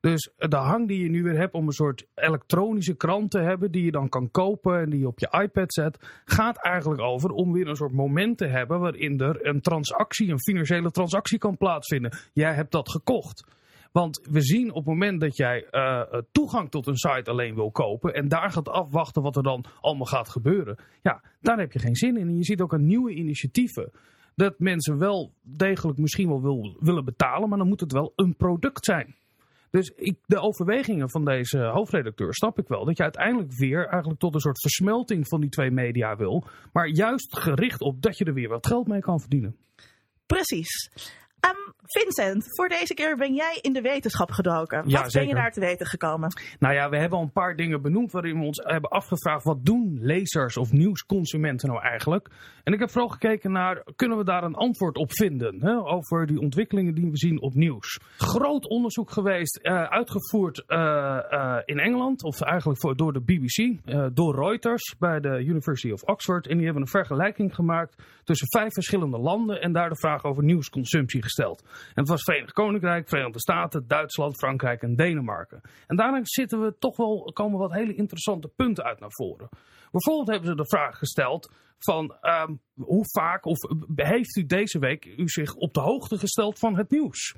Dus 0.00 0.30
de 0.36 0.56
hang 0.56 0.88
die 0.88 1.02
je 1.02 1.08
nu 1.08 1.22
weer 1.22 1.38
hebt 1.38 1.54
om 1.54 1.66
een 1.66 1.72
soort 1.72 2.06
elektronische 2.14 2.96
krant 2.96 3.30
te 3.30 3.40
hebben, 3.40 3.70
die 3.70 3.84
je 3.84 3.90
dan 3.90 4.08
kan 4.08 4.30
kopen 4.30 4.80
en 4.80 4.90
die 4.90 5.00
je 5.00 5.06
op 5.06 5.18
je 5.18 5.38
iPad 5.42 5.72
zet, 5.72 6.22
gaat 6.24 6.64
eigenlijk 6.64 7.00
over 7.00 7.30
om 7.30 7.52
weer 7.52 7.68
een 7.68 7.76
soort 7.76 7.92
moment 7.92 8.38
te 8.38 8.46
hebben 8.46 8.80
waarin 8.80 9.20
er 9.20 9.46
een 9.46 9.60
transactie, 9.60 10.30
een 10.30 10.40
financiële 10.40 10.90
transactie 10.90 11.38
kan 11.38 11.56
plaatsvinden. 11.56 12.16
Jij 12.32 12.54
hebt 12.54 12.72
dat 12.72 12.90
gekocht. 12.90 13.56
Want 13.92 14.28
we 14.30 14.42
zien 14.42 14.70
op 14.70 14.76
het 14.76 14.86
moment 14.86 15.20
dat 15.20 15.36
jij 15.36 15.66
uh, 15.70 16.02
toegang 16.32 16.70
tot 16.70 16.86
een 16.86 16.96
site 16.96 17.30
alleen 17.30 17.54
wil 17.54 17.70
kopen 17.70 18.14
en 18.14 18.28
daar 18.28 18.50
gaat 18.50 18.68
afwachten 18.68 19.22
wat 19.22 19.36
er 19.36 19.42
dan 19.42 19.64
allemaal 19.80 20.06
gaat 20.06 20.28
gebeuren. 20.28 20.78
Ja, 21.02 21.22
daar 21.40 21.58
heb 21.58 21.72
je 21.72 21.78
geen 21.78 21.96
zin 21.96 22.16
in. 22.16 22.28
En 22.28 22.36
je 22.36 22.44
ziet 22.44 22.60
ook 22.60 22.72
een 22.72 22.86
nieuwe 22.86 23.14
initiatieven 23.14 23.90
dat 24.34 24.58
mensen 24.58 24.98
wel 24.98 25.32
degelijk 25.42 25.98
misschien 25.98 26.28
wel 26.28 26.42
wil, 26.42 26.76
willen 26.80 27.04
betalen, 27.04 27.48
maar 27.48 27.58
dan 27.58 27.68
moet 27.68 27.80
het 27.80 27.92
wel 27.92 28.12
een 28.16 28.36
product 28.36 28.84
zijn. 28.84 29.14
Dus 29.70 29.88
ik, 29.88 30.18
de 30.26 30.40
overwegingen 30.40 31.10
van 31.10 31.24
deze 31.24 31.58
hoofdredacteur 31.58 32.34
snap 32.34 32.58
ik 32.58 32.68
wel. 32.68 32.84
Dat 32.84 32.96
je 32.96 33.02
uiteindelijk 33.02 33.52
weer 33.52 33.86
eigenlijk 33.86 34.20
tot 34.20 34.34
een 34.34 34.40
soort 34.40 34.60
versmelting 34.60 35.28
van 35.28 35.40
die 35.40 35.50
twee 35.50 35.70
media 35.70 36.16
wil. 36.16 36.44
Maar 36.72 36.88
juist 36.88 37.38
gericht 37.38 37.80
op 37.80 38.02
dat 38.02 38.18
je 38.18 38.24
er 38.24 38.34
weer 38.34 38.48
wat 38.48 38.66
geld 38.66 38.86
mee 38.88 39.00
kan 39.00 39.20
verdienen. 39.20 39.56
Precies. 40.26 40.90
Vincent, 41.88 42.46
voor 42.56 42.68
deze 42.68 42.94
keer 42.94 43.16
ben 43.16 43.34
jij 43.34 43.58
in 43.60 43.72
de 43.72 43.80
wetenschap 43.80 44.30
gedoken. 44.30 44.82
Ja, 44.86 45.02
wat 45.02 45.12
zeker. 45.12 45.26
ben 45.28 45.36
je 45.36 45.42
daar 45.42 45.52
te 45.52 45.60
weten 45.60 45.86
gekomen? 45.86 46.32
Nou 46.58 46.74
ja, 46.74 46.88
we 46.88 46.98
hebben 46.98 47.18
al 47.18 47.24
een 47.24 47.32
paar 47.32 47.56
dingen 47.56 47.82
benoemd 47.82 48.12
waarin 48.12 48.38
we 48.38 48.44
ons 48.44 48.60
hebben 48.64 48.90
afgevraagd... 48.90 49.44
wat 49.44 49.64
doen 49.64 49.98
lezers 50.00 50.56
of 50.56 50.72
nieuwsconsumenten 50.72 51.68
nou 51.68 51.82
eigenlijk? 51.82 52.28
En 52.64 52.72
ik 52.72 52.80
heb 52.80 52.90
vooral 52.90 53.08
gekeken 53.08 53.52
naar, 53.52 53.82
kunnen 53.96 54.18
we 54.18 54.24
daar 54.24 54.42
een 54.42 54.54
antwoord 54.54 54.96
op 54.96 55.12
vinden? 55.12 55.60
Hè, 55.60 55.86
over 55.86 56.26
die 56.26 56.40
ontwikkelingen 56.40 56.94
die 56.94 57.10
we 57.10 57.16
zien 57.16 57.40
op 57.40 57.54
nieuws. 57.54 58.00
Groot 58.16 58.68
onderzoek 58.68 59.10
geweest, 59.10 59.58
uh, 59.62 59.82
uitgevoerd 59.82 60.64
uh, 60.68 60.78
uh, 61.30 61.56
in 61.64 61.78
Engeland... 61.78 62.22
of 62.22 62.40
eigenlijk 62.40 62.80
voor, 62.80 62.96
door 62.96 63.12
de 63.12 63.20
BBC, 63.20 63.76
door 64.14 64.34
Reuters 64.34 64.94
bij 64.98 65.20
de 65.20 65.44
University 65.44 65.90
of 65.90 66.02
Oxford. 66.02 66.46
En 66.46 66.56
die 66.56 66.64
hebben 66.64 66.82
een 66.82 66.88
vergelijking 66.88 67.54
gemaakt 67.54 68.02
tussen 68.24 68.46
vijf 68.48 68.72
verschillende 68.72 69.18
landen... 69.18 69.60
en 69.60 69.72
daar 69.72 69.88
de 69.88 69.98
vraag 69.98 70.24
over 70.24 70.44
nieuwsconsumptie 70.44 71.22
gesteld. 71.22 71.62
En 71.86 72.02
het 72.02 72.08
was 72.08 72.22
Verenigd 72.22 72.52
Koninkrijk, 72.52 73.08
Verenigde 73.08 73.40
Staten, 73.40 73.86
Duitsland, 73.86 74.38
Frankrijk 74.38 74.82
en 74.82 74.96
Denemarken. 74.96 75.60
En 75.86 75.96
daarin 75.96 76.26
zitten 76.26 76.60
we 76.60 76.76
toch 76.78 76.96
wel, 76.96 77.30
komen 77.34 77.58
wat 77.58 77.72
hele 77.72 77.94
interessante 77.94 78.48
punten 78.48 78.84
uit 78.84 79.00
naar 79.00 79.12
voren. 79.12 79.48
Bijvoorbeeld 79.90 80.28
hebben 80.28 80.48
ze 80.48 80.54
de 80.54 80.68
vraag 80.68 80.98
gesteld 80.98 81.52
van 81.78 82.16
um, 82.22 82.60
hoe 82.74 83.04
vaak 83.12 83.44
of 83.44 83.58
heeft 83.94 84.36
u 84.36 84.46
deze 84.46 84.78
week 84.78 85.04
u 85.16 85.28
zich 85.28 85.54
op 85.54 85.74
de 85.74 85.80
hoogte 85.80 86.18
gesteld 86.18 86.58
van 86.58 86.76
het 86.76 86.90
nieuws? 86.90 87.34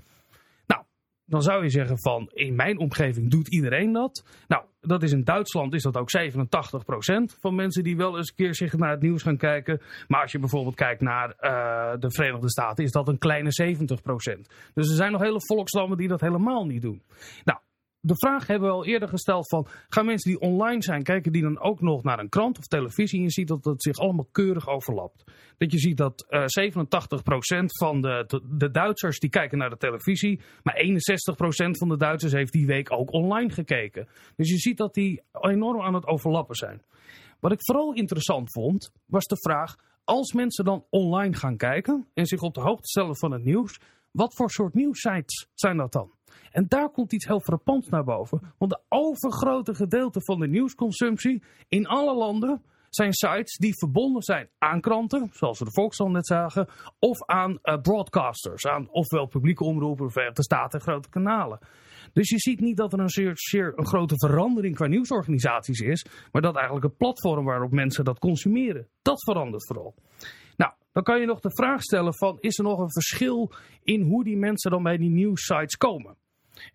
Nou, 0.66 0.82
dan 1.24 1.42
zou 1.42 1.62
je 1.62 1.70
zeggen 1.70 2.00
van 2.00 2.30
in 2.32 2.54
mijn 2.54 2.78
omgeving 2.78 3.30
doet 3.30 3.54
iedereen 3.54 3.92
dat. 3.92 4.24
Nou, 4.48 4.64
dat 4.80 5.02
is 5.02 5.12
in 5.12 5.24
Duitsland 5.24 5.74
is 5.74 5.82
dat 5.82 5.96
ook 5.96 6.10
87% 6.18 7.38
van 7.40 7.54
mensen 7.54 7.82
die 7.82 7.96
wel 7.96 8.16
eens 8.16 8.28
een 8.28 8.34
keer 8.34 8.54
zich 8.54 8.72
naar 8.72 8.90
het 8.90 9.02
nieuws 9.02 9.22
gaan 9.22 9.36
kijken. 9.36 9.80
Maar 10.08 10.22
als 10.22 10.32
je 10.32 10.38
bijvoorbeeld 10.38 10.74
kijkt 10.74 11.00
naar 11.00 11.28
uh, 11.28 12.00
de 12.00 12.10
Verenigde 12.10 12.50
Staten 12.50 12.84
is 12.84 12.92
dat 12.92 13.08
een 13.08 13.18
kleine 13.18 13.50
70%. 13.62 14.40
Dus 14.74 14.88
er 14.88 14.96
zijn 14.96 15.12
nog 15.12 15.20
hele 15.20 15.44
volkstammen 15.46 15.96
die 15.96 16.08
dat 16.08 16.20
helemaal 16.20 16.66
niet 16.66 16.82
doen. 16.82 17.02
Nou, 17.44 17.58
de 18.00 18.16
vraag 18.16 18.46
hebben 18.46 18.68
we 18.68 18.74
al 18.74 18.84
eerder 18.84 19.08
gesteld 19.08 19.48
van, 19.48 19.66
gaan 19.88 20.04
mensen 20.04 20.30
die 20.30 20.40
online 20.40 20.82
zijn, 20.82 21.02
kijken 21.02 21.32
die 21.32 21.42
dan 21.42 21.60
ook 21.60 21.80
nog 21.80 22.02
naar 22.02 22.18
een 22.18 22.28
krant 22.28 22.58
of 22.58 22.66
televisie 22.66 23.18
en 23.18 23.24
je 23.24 23.30
ziet 23.30 23.48
dat 23.48 23.64
het 23.64 23.82
zich 23.82 23.98
allemaal 23.98 24.28
keurig 24.32 24.68
overlapt. 24.68 25.24
Dat 25.58 25.72
je 25.72 25.78
ziet 25.78 25.96
dat 25.96 26.26
uh, 26.30 26.40
87% 26.40 26.44
van 27.66 28.00
de, 28.00 28.24
de, 28.26 28.40
de 28.48 28.70
Duitsers 28.70 29.18
die 29.18 29.30
kijken 29.30 29.58
naar 29.58 29.70
de 29.70 29.76
televisie, 29.76 30.40
maar 30.62 30.82
61% 30.84 31.70
van 31.70 31.88
de 31.88 31.96
Duitsers 31.96 32.32
heeft 32.32 32.52
die 32.52 32.66
week 32.66 32.92
ook 32.92 33.12
online 33.12 33.50
gekeken. 33.50 34.08
Dus 34.36 34.50
je 34.50 34.58
ziet 34.58 34.76
dat 34.76 34.94
die 34.94 35.22
enorm 35.40 35.80
aan 35.80 35.94
het 35.94 36.06
overlappen 36.06 36.56
zijn. 36.56 36.82
Wat 37.40 37.52
ik 37.52 37.64
vooral 37.64 37.92
interessant 37.92 38.52
vond, 38.52 38.92
was 39.06 39.24
de 39.24 39.38
vraag: 39.40 39.76
als 40.04 40.32
mensen 40.32 40.64
dan 40.64 40.84
online 40.90 41.34
gaan 41.34 41.56
kijken 41.56 42.06
en 42.14 42.26
zich 42.26 42.40
op 42.40 42.54
de 42.54 42.60
hoogte 42.60 42.88
stellen 42.88 43.16
van 43.16 43.32
het 43.32 43.44
nieuws, 43.44 43.80
wat 44.10 44.34
voor 44.34 44.50
soort 44.50 44.74
nieuwsites 44.74 45.48
zijn 45.54 45.76
dat 45.76 45.92
dan? 45.92 46.10
En 46.50 46.64
daar 46.68 46.90
komt 46.90 47.12
iets 47.12 47.26
heel 47.26 47.40
frappants 47.40 47.88
naar 47.88 48.04
boven. 48.04 48.40
Want 48.58 48.70
de 48.70 48.80
overgrote 48.88 49.74
gedeelte 49.74 50.20
van 50.22 50.40
de 50.40 50.48
nieuwsconsumptie 50.48 51.42
in 51.68 51.86
alle 51.86 52.14
landen 52.14 52.62
zijn 52.90 53.12
sites 53.12 53.56
die 53.56 53.78
verbonden 53.78 54.22
zijn 54.22 54.48
aan 54.58 54.80
kranten, 54.80 55.28
zoals 55.32 55.58
we 55.58 55.64
de 55.64 55.72
Volkskrant 55.72 56.12
net 56.12 56.26
zagen, 56.26 56.68
of 56.98 57.24
aan 57.24 57.58
uh, 57.62 57.80
broadcasters, 57.80 58.66
aan 58.66 58.90
ofwel 58.90 59.26
publieke 59.26 59.64
omroepen, 59.64 60.10
Verenigde 60.10 60.42
Staten, 60.42 60.80
grote 60.80 61.08
kanalen. 61.08 61.58
Dus 62.12 62.28
je 62.28 62.38
ziet 62.38 62.60
niet 62.60 62.76
dat 62.76 62.92
er 62.92 62.98
een 62.98 63.08
zeer, 63.08 63.32
zeer 63.34 63.72
een 63.76 63.86
grote 63.86 64.14
verandering 64.16 64.74
qua 64.74 64.86
nieuwsorganisaties 64.86 65.80
is, 65.80 66.06
maar 66.32 66.42
dat 66.42 66.54
eigenlijk 66.54 66.84
het 66.84 66.96
platform 66.96 67.44
waarop 67.44 67.70
mensen 67.70 68.04
dat 68.04 68.18
consumeren, 68.18 68.88
dat 69.02 69.24
verandert 69.24 69.66
vooral. 69.66 69.94
Nou, 70.56 70.72
dan 70.92 71.02
kan 71.02 71.20
je 71.20 71.26
nog 71.26 71.40
de 71.40 71.54
vraag 71.54 71.82
stellen 71.82 72.14
van, 72.14 72.36
is 72.40 72.58
er 72.58 72.64
nog 72.64 72.78
een 72.78 72.92
verschil 72.92 73.52
in 73.82 74.02
hoe 74.02 74.24
die 74.24 74.36
mensen 74.36 74.70
dan 74.70 74.82
bij 74.82 74.96
die 74.96 75.10
nieuwsites 75.10 75.76
komen? 75.76 76.16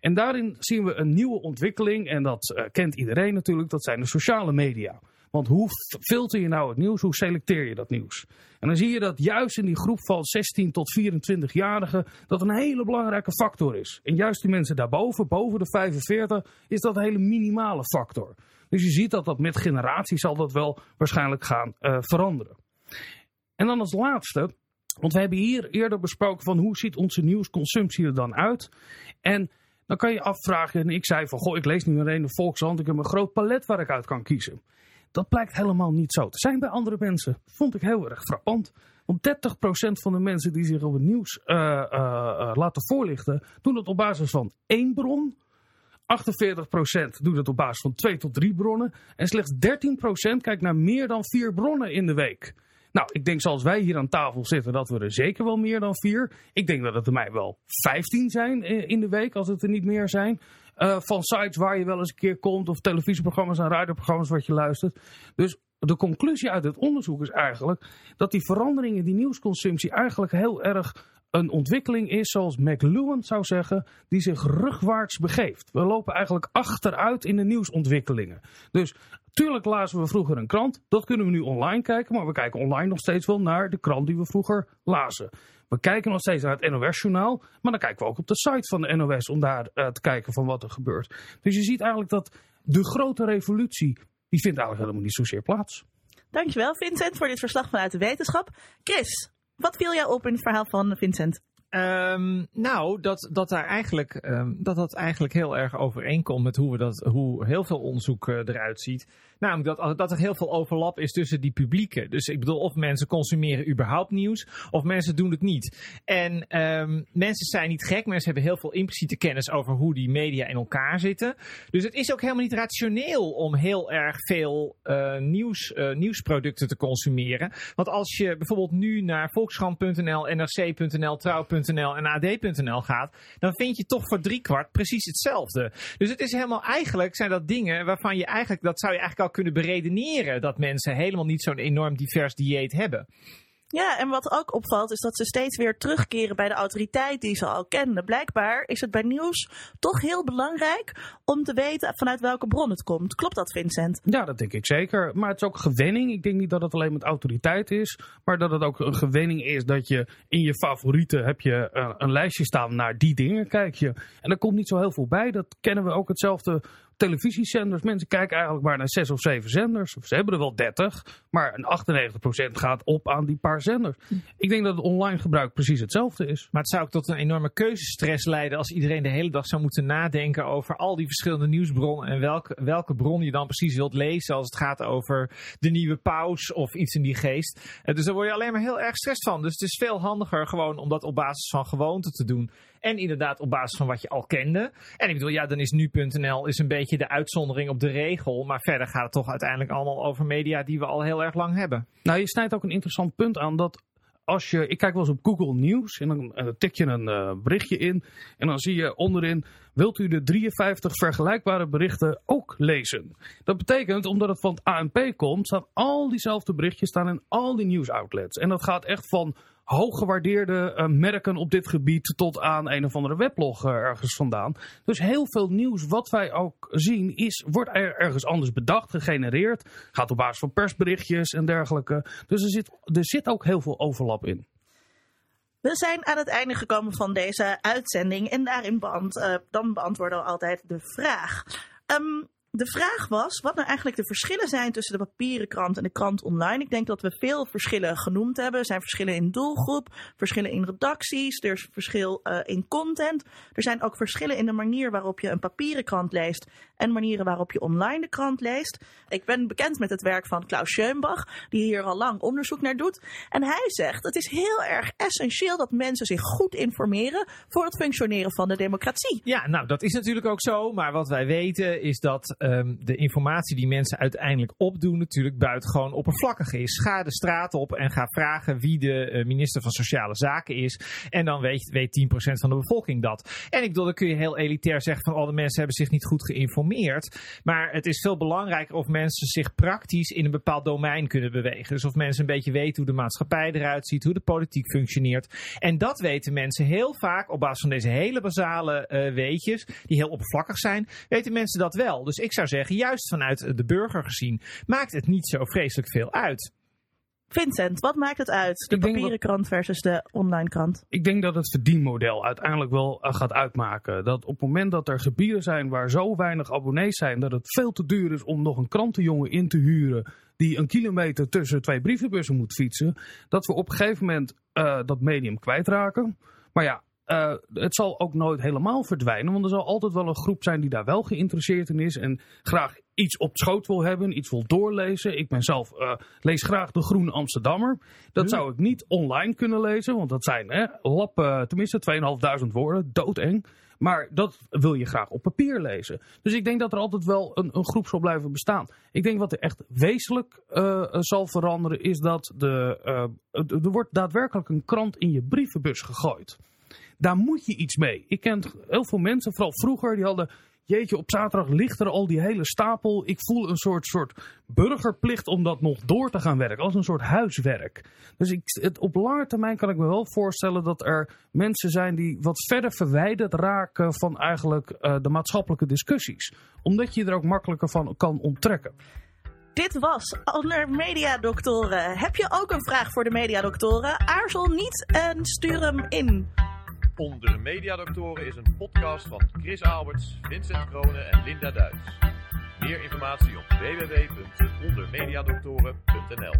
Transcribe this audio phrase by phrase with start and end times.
[0.00, 4.00] En daarin zien we een nieuwe ontwikkeling, en dat uh, kent iedereen natuurlijk, dat zijn
[4.00, 5.00] de sociale media.
[5.30, 5.68] Want hoe
[6.00, 7.00] filter je nou het nieuws?
[7.00, 8.26] Hoe selecteer je dat nieuws?
[8.60, 12.56] En dan zie je dat juist in die groep van 16 tot 24-jarigen dat een
[12.56, 14.00] hele belangrijke factor is.
[14.02, 18.34] En juist die mensen daarboven, boven de 45, is dat een hele minimale factor.
[18.68, 22.56] Dus je ziet dat dat met generaties zal dat wel waarschijnlijk gaan uh, veranderen.
[23.56, 24.54] En dan als laatste,
[25.00, 28.68] want we hebben hier eerder besproken van hoe ziet onze nieuwsconsumptie er dan uit?
[29.20, 29.50] En
[29.86, 32.80] dan kan je afvragen, en ik zei van, goh, ik lees nu alleen de Volkshand,
[32.80, 34.62] ik heb een groot palet waar ik uit kan kiezen.
[35.10, 37.38] Dat blijkt helemaal niet zo te zijn bij andere mensen.
[37.44, 38.72] Vond ik heel erg frappant.
[39.04, 39.32] Want 30%
[39.92, 43.88] van de mensen die zich op het nieuws uh, uh, uh, laten voorlichten, doen dat
[43.88, 45.36] op basis van één bron.
[45.36, 48.92] 48% doet het op basis van twee tot drie bronnen.
[49.16, 49.58] En slechts 13%
[50.40, 52.54] kijkt naar meer dan vier bronnen in de week.
[52.96, 55.80] Nou, ik denk zoals wij hier aan tafel zitten, dat we er zeker wel meer
[55.80, 56.32] dan vier.
[56.52, 59.68] Ik denk dat het er mij wel 15 zijn in de week, als het er
[59.68, 60.40] niet meer zijn.
[60.76, 64.46] Uh, van sites waar je wel eens een keer komt, of televisieprogramma's en radioprogramma's wat
[64.46, 65.00] je luistert.
[65.34, 67.86] Dus de conclusie uit het onderzoek is eigenlijk
[68.16, 73.44] dat die veranderingen in die nieuwsconsumptie eigenlijk heel erg een ontwikkeling is, zoals McLuhan zou
[73.44, 75.70] zeggen, die zich rugwaarts begeeft.
[75.72, 78.40] We lopen eigenlijk achteruit in de nieuwsontwikkelingen.
[78.70, 78.94] Dus
[79.36, 82.60] tuurlijk lazen we vroeger een krant, dat kunnen we nu online kijken, maar we kijken
[82.60, 85.30] online nog steeds wel naar de krant die we vroeger lazen.
[85.68, 88.68] We kijken nog steeds naar het NOS-journaal, maar dan kijken we ook op de site
[88.68, 91.38] van de NOS om daar uh, te kijken van wat er gebeurt.
[91.40, 95.84] Dus je ziet eigenlijk dat de grote revolutie, die vindt eigenlijk helemaal niet zozeer plaats.
[96.30, 98.50] Dankjewel Vincent voor dit verslag vanuit de wetenschap.
[98.82, 101.40] Chris, wat viel jou op in het verhaal van Vincent?
[101.76, 106.72] Um, nou, dat, dat, daar eigenlijk, um, dat dat eigenlijk heel erg overeenkomt met hoe,
[106.72, 109.06] we dat, hoe heel veel onderzoek uh, eruit ziet.
[109.38, 112.10] Namelijk dat, dat er heel veel overlap is tussen die publieken.
[112.10, 116.00] Dus ik bedoel, of mensen consumeren überhaupt nieuws, of mensen doen het niet.
[116.04, 120.10] En um, mensen zijn niet gek, mensen hebben heel veel impliciete kennis over hoe die
[120.10, 121.34] media in elkaar zitten.
[121.70, 126.68] Dus het is ook helemaal niet rationeel om heel erg veel uh, nieuws, uh, nieuwsproducten
[126.68, 127.52] te consumeren.
[127.74, 133.84] Want als je bijvoorbeeld nu naar volkskrant.nl, nrc.nl, trouw.nl en ad.nl gaat, dan vind je
[133.84, 135.72] toch voor driekwart precies hetzelfde.
[135.96, 139.25] Dus het is helemaal eigenlijk, zijn dat dingen waarvan je eigenlijk, dat zou je eigenlijk
[139.30, 143.06] kunnen beredeneren dat mensen helemaal niet zo'n enorm divers dieet hebben.
[143.68, 147.36] Ja, en wat ook opvalt is dat ze steeds weer terugkeren bij de autoriteit die
[147.36, 148.04] ze al kenden.
[148.04, 152.82] Blijkbaar is het bij nieuws toch heel belangrijk om te weten vanuit welke bron het
[152.82, 153.14] komt.
[153.14, 154.00] Klopt dat, Vincent?
[154.04, 155.10] Ja, dat denk ik zeker.
[155.14, 156.12] Maar het is ook gewenning.
[156.12, 159.44] Ik denk niet dat het alleen met autoriteit is, maar dat het ook een gewenning
[159.44, 163.48] is dat je in je favorieten heb je uh, een lijstje staan naar die dingen
[163.48, 163.92] kijk je.
[164.20, 165.30] En er komt niet zo heel veel bij.
[165.30, 166.62] Dat kennen we ook hetzelfde
[166.96, 167.82] televisiezenders.
[167.82, 169.92] Mensen kijken eigenlijk maar naar zes of zeven zenders.
[169.92, 171.64] Ze hebben er wel 30, maar een
[172.50, 173.96] 98% gaat op aan die paar zenders.
[174.38, 176.48] Ik denk dat het online gebruik precies hetzelfde is.
[176.50, 179.62] Maar het zou ook tot een enorme keuzestress leiden als iedereen de hele dag zou
[179.62, 183.94] moeten nadenken over al die verschillende nieuwsbronnen en welke, welke bron je dan precies wilt
[183.94, 187.82] lezen als het gaat over de nieuwe paus of iets in die geest.
[187.82, 189.42] Dus daar word je alleen maar heel erg stress van.
[189.42, 192.50] Dus het is veel handiger gewoon om dat op basis van gewoonte te doen.
[192.86, 194.72] En inderdaad op basis van wat je al kende.
[194.96, 198.44] En ik bedoel, ja, dan is nu.nl is een beetje de uitzondering op de regel.
[198.44, 201.56] Maar verder gaat het toch uiteindelijk allemaal over media die we al heel erg lang
[201.56, 201.86] hebben.
[202.02, 203.82] Nou, je snijdt ook een interessant punt aan dat
[204.24, 207.32] als je, ik kijk wel eens op Google Nieuws en dan tik je een uh,
[207.42, 208.02] berichtje in
[208.38, 213.16] en dan zie je onderin, wilt u de 53 vergelijkbare berichten ook lezen?
[213.44, 217.56] Dat betekent, omdat het van het ANP komt, staan al diezelfde berichtjes staan in al
[217.56, 218.38] die nieuwsoutlets.
[218.38, 222.96] En dat gaat echt van hooggewaardeerde uh, merken op dit gebied tot aan een of
[222.96, 224.54] andere weblog uh, ergens vandaan.
[224.84, 229.88] Dus heel veel nieuws wat wij ook zien is, wordt er ergens anders bedacht, gegenereerd.
[229.92, 232.04] Gaat op basis van persberichtjes en dergelijke.
[232.26, 234.46] Dus er zit, er zit ook heel veel overlap in.
[235.60, 240.18] We zijn aan het einde gekomen van deze uitzending en daarin beant, uh, dan beantwoorden
[240.18, 241.42] we altijd de vraag.
[241.86, 245.82] Um, de vraag was wat nou eigenlijk de verschillen zijn tussen de papieren krant en
[245.82, 246.62] de krant online.
[246.62, 248.60] Ik denk dat we veel verschillen genoemd hebben.
[248.60, 253.24] Er zijn verschillen in doelgroep, verschillen in redacties, er is verschil uh, in content.
[253.52, 257.24] Er zijn ook verschillen in de manier waarop je een papieren krant leest en manieren
[257.24, 258.84] waarop je online de krant leest.
[259.08, 262.76] Ik ben bekend met het werk van Klaus Schönbach, die hier al lang onderzoek naar
[262.76, 263.00] doet.
[263.28, 267.76] En hij zegt het is heel erg essentieel dat mensen zich goed informeren voor het
[267.76, 269.20] functioneren van de democratie.
[269.24, 270.72] Ja, nou dat is natuurlijk ook zo.
[270.72, 275.92] Maar wat wij weten is dat um, de informatie die mensen uiteindelijk opdoen natuurlijk buitengewoon
[275.92, 276.80] oppervlakkig is.
[276.80, 280.80] Ga de straat op en ga vragen wie de uh, minister van Sociale Zaken is.
[281.08, 283.46] En dan weet, weet 10% van de bevolking dat.
[283.50, 285.90] En ik bedoel, dan kun je heel elitair zeggen van al de mensen hebben zich
[285.90, 287.40] niet goed geïnformeerd.
[287.42, 291.74] Maar het is veel belangrijker of mensen zich praktisch in een bepaald domein kunnen bewegen.
[291.74, 295.56] Dus of mensen een beetje weten hoe de maatschappij eruit ziet, hoe de politiek functioneert.
[295.58, 299.96] En dat weten mensen heel vaak op basis van deze hele basale uh, weetjes, die
[299.96, 302.04] heel oppervlakkig zijn, weten mensen dat wel.
[302.04, 306.12] Dus ik zou zeggen, juist vanuit de burger gezien, maakt het niet zo vreselijk veel
[306.12, 306.52] uit.
[307.28, 308.66] Vincent, wat maakt het uit?
[308.68, 310.84] De papieren krant versus de online krant?
[310.88, 314.04] Ik denk dat het verdienmodel uiteindelijk wel uh, gaat uitmaken.
[314.04, 317.54] Dat op het moment dat er gebieden zijn waar zo weinig abonnees zijn dat het
[317.54, 321.62] veel te duur is om nog een krantenjongen in te huren die een kilometer tussen
[321.62, 322.94] twee brievenbussen moet fietsen,
[323.28, 326.16] dat we op een gegeven moment uh, dat medium kwijtraken.
[326.52, 330.16] Maar ja, uh, het zal ook nooit helemaal verdwijnen, want er zal altijd wel een
[330.16, 334.16] groep zijn die daar wel geïnteresseerd in is en graag iets op schoot wil hebben,
[334.16, 335.18] iets wil doorlezen.
[335.18, 337.78] Ik ben zelf, uh, lees graag de Groene Amsterdammer.
[338.12, 341.80] Dat zou ik niet online kunnen lezen, want dat zijn hè, lappen, tenminste
[342.46, 343.46] 2.500 woorden, doodeng.
[343.78, 346.00] Maar dat wil je graag op papier lezen.
[346.22, 348.66] Dus ik denk dat er altijd wel een, een groep zal blijven bestaan.
[348.92, 352.78] Ik denk wat er echt wezenlijk uh, zal veranderen is dat de,
[353.30, 356.38] er wordt daadwerkelijk een krant in je brievenbus gegooid.
[356.98, 358.04] Daar moet je iets mee.
[358.08, 360.30] Ik ken heel veel mensen, vooral vroeger, die hadden
[360.66, 363.02] jeetje, op zaterdag ligt er al die hele stapel.
[363.06, 364.12] Ik voel een soort, soort
[364.46, 366.64] burgerplicht om dat nog door te gaan werken.
[366.64, 367.84] Als een soort huiswerk.
[368.16, 371.94] Dus ik, het, op lange termijn kan ik me wel voorstellen dat er mensen zijn
[371.94, 376.34] die wat verder verwijderd raken van eigenlijk uh, de maatschappelijke discussies.
[376.62, 378.74] Omdat je er ook makkelijker van kan onttrekken.
[379.52, 381.98] Dit was Onder Mediadoktoren.
[381.98, 384.00] Heb je ook een vraag voor de Mediadoktoren?
[384.00, 386.28] Aarzel niet en stuur hem in.
[386.98, 391.98] Onder Mediadoktoren is een podcast van Chris Alberts, Vincent Kronen en Linda Duits.
[392.60, 396.34] Meer informatie op www.ondermediadoktoren.nl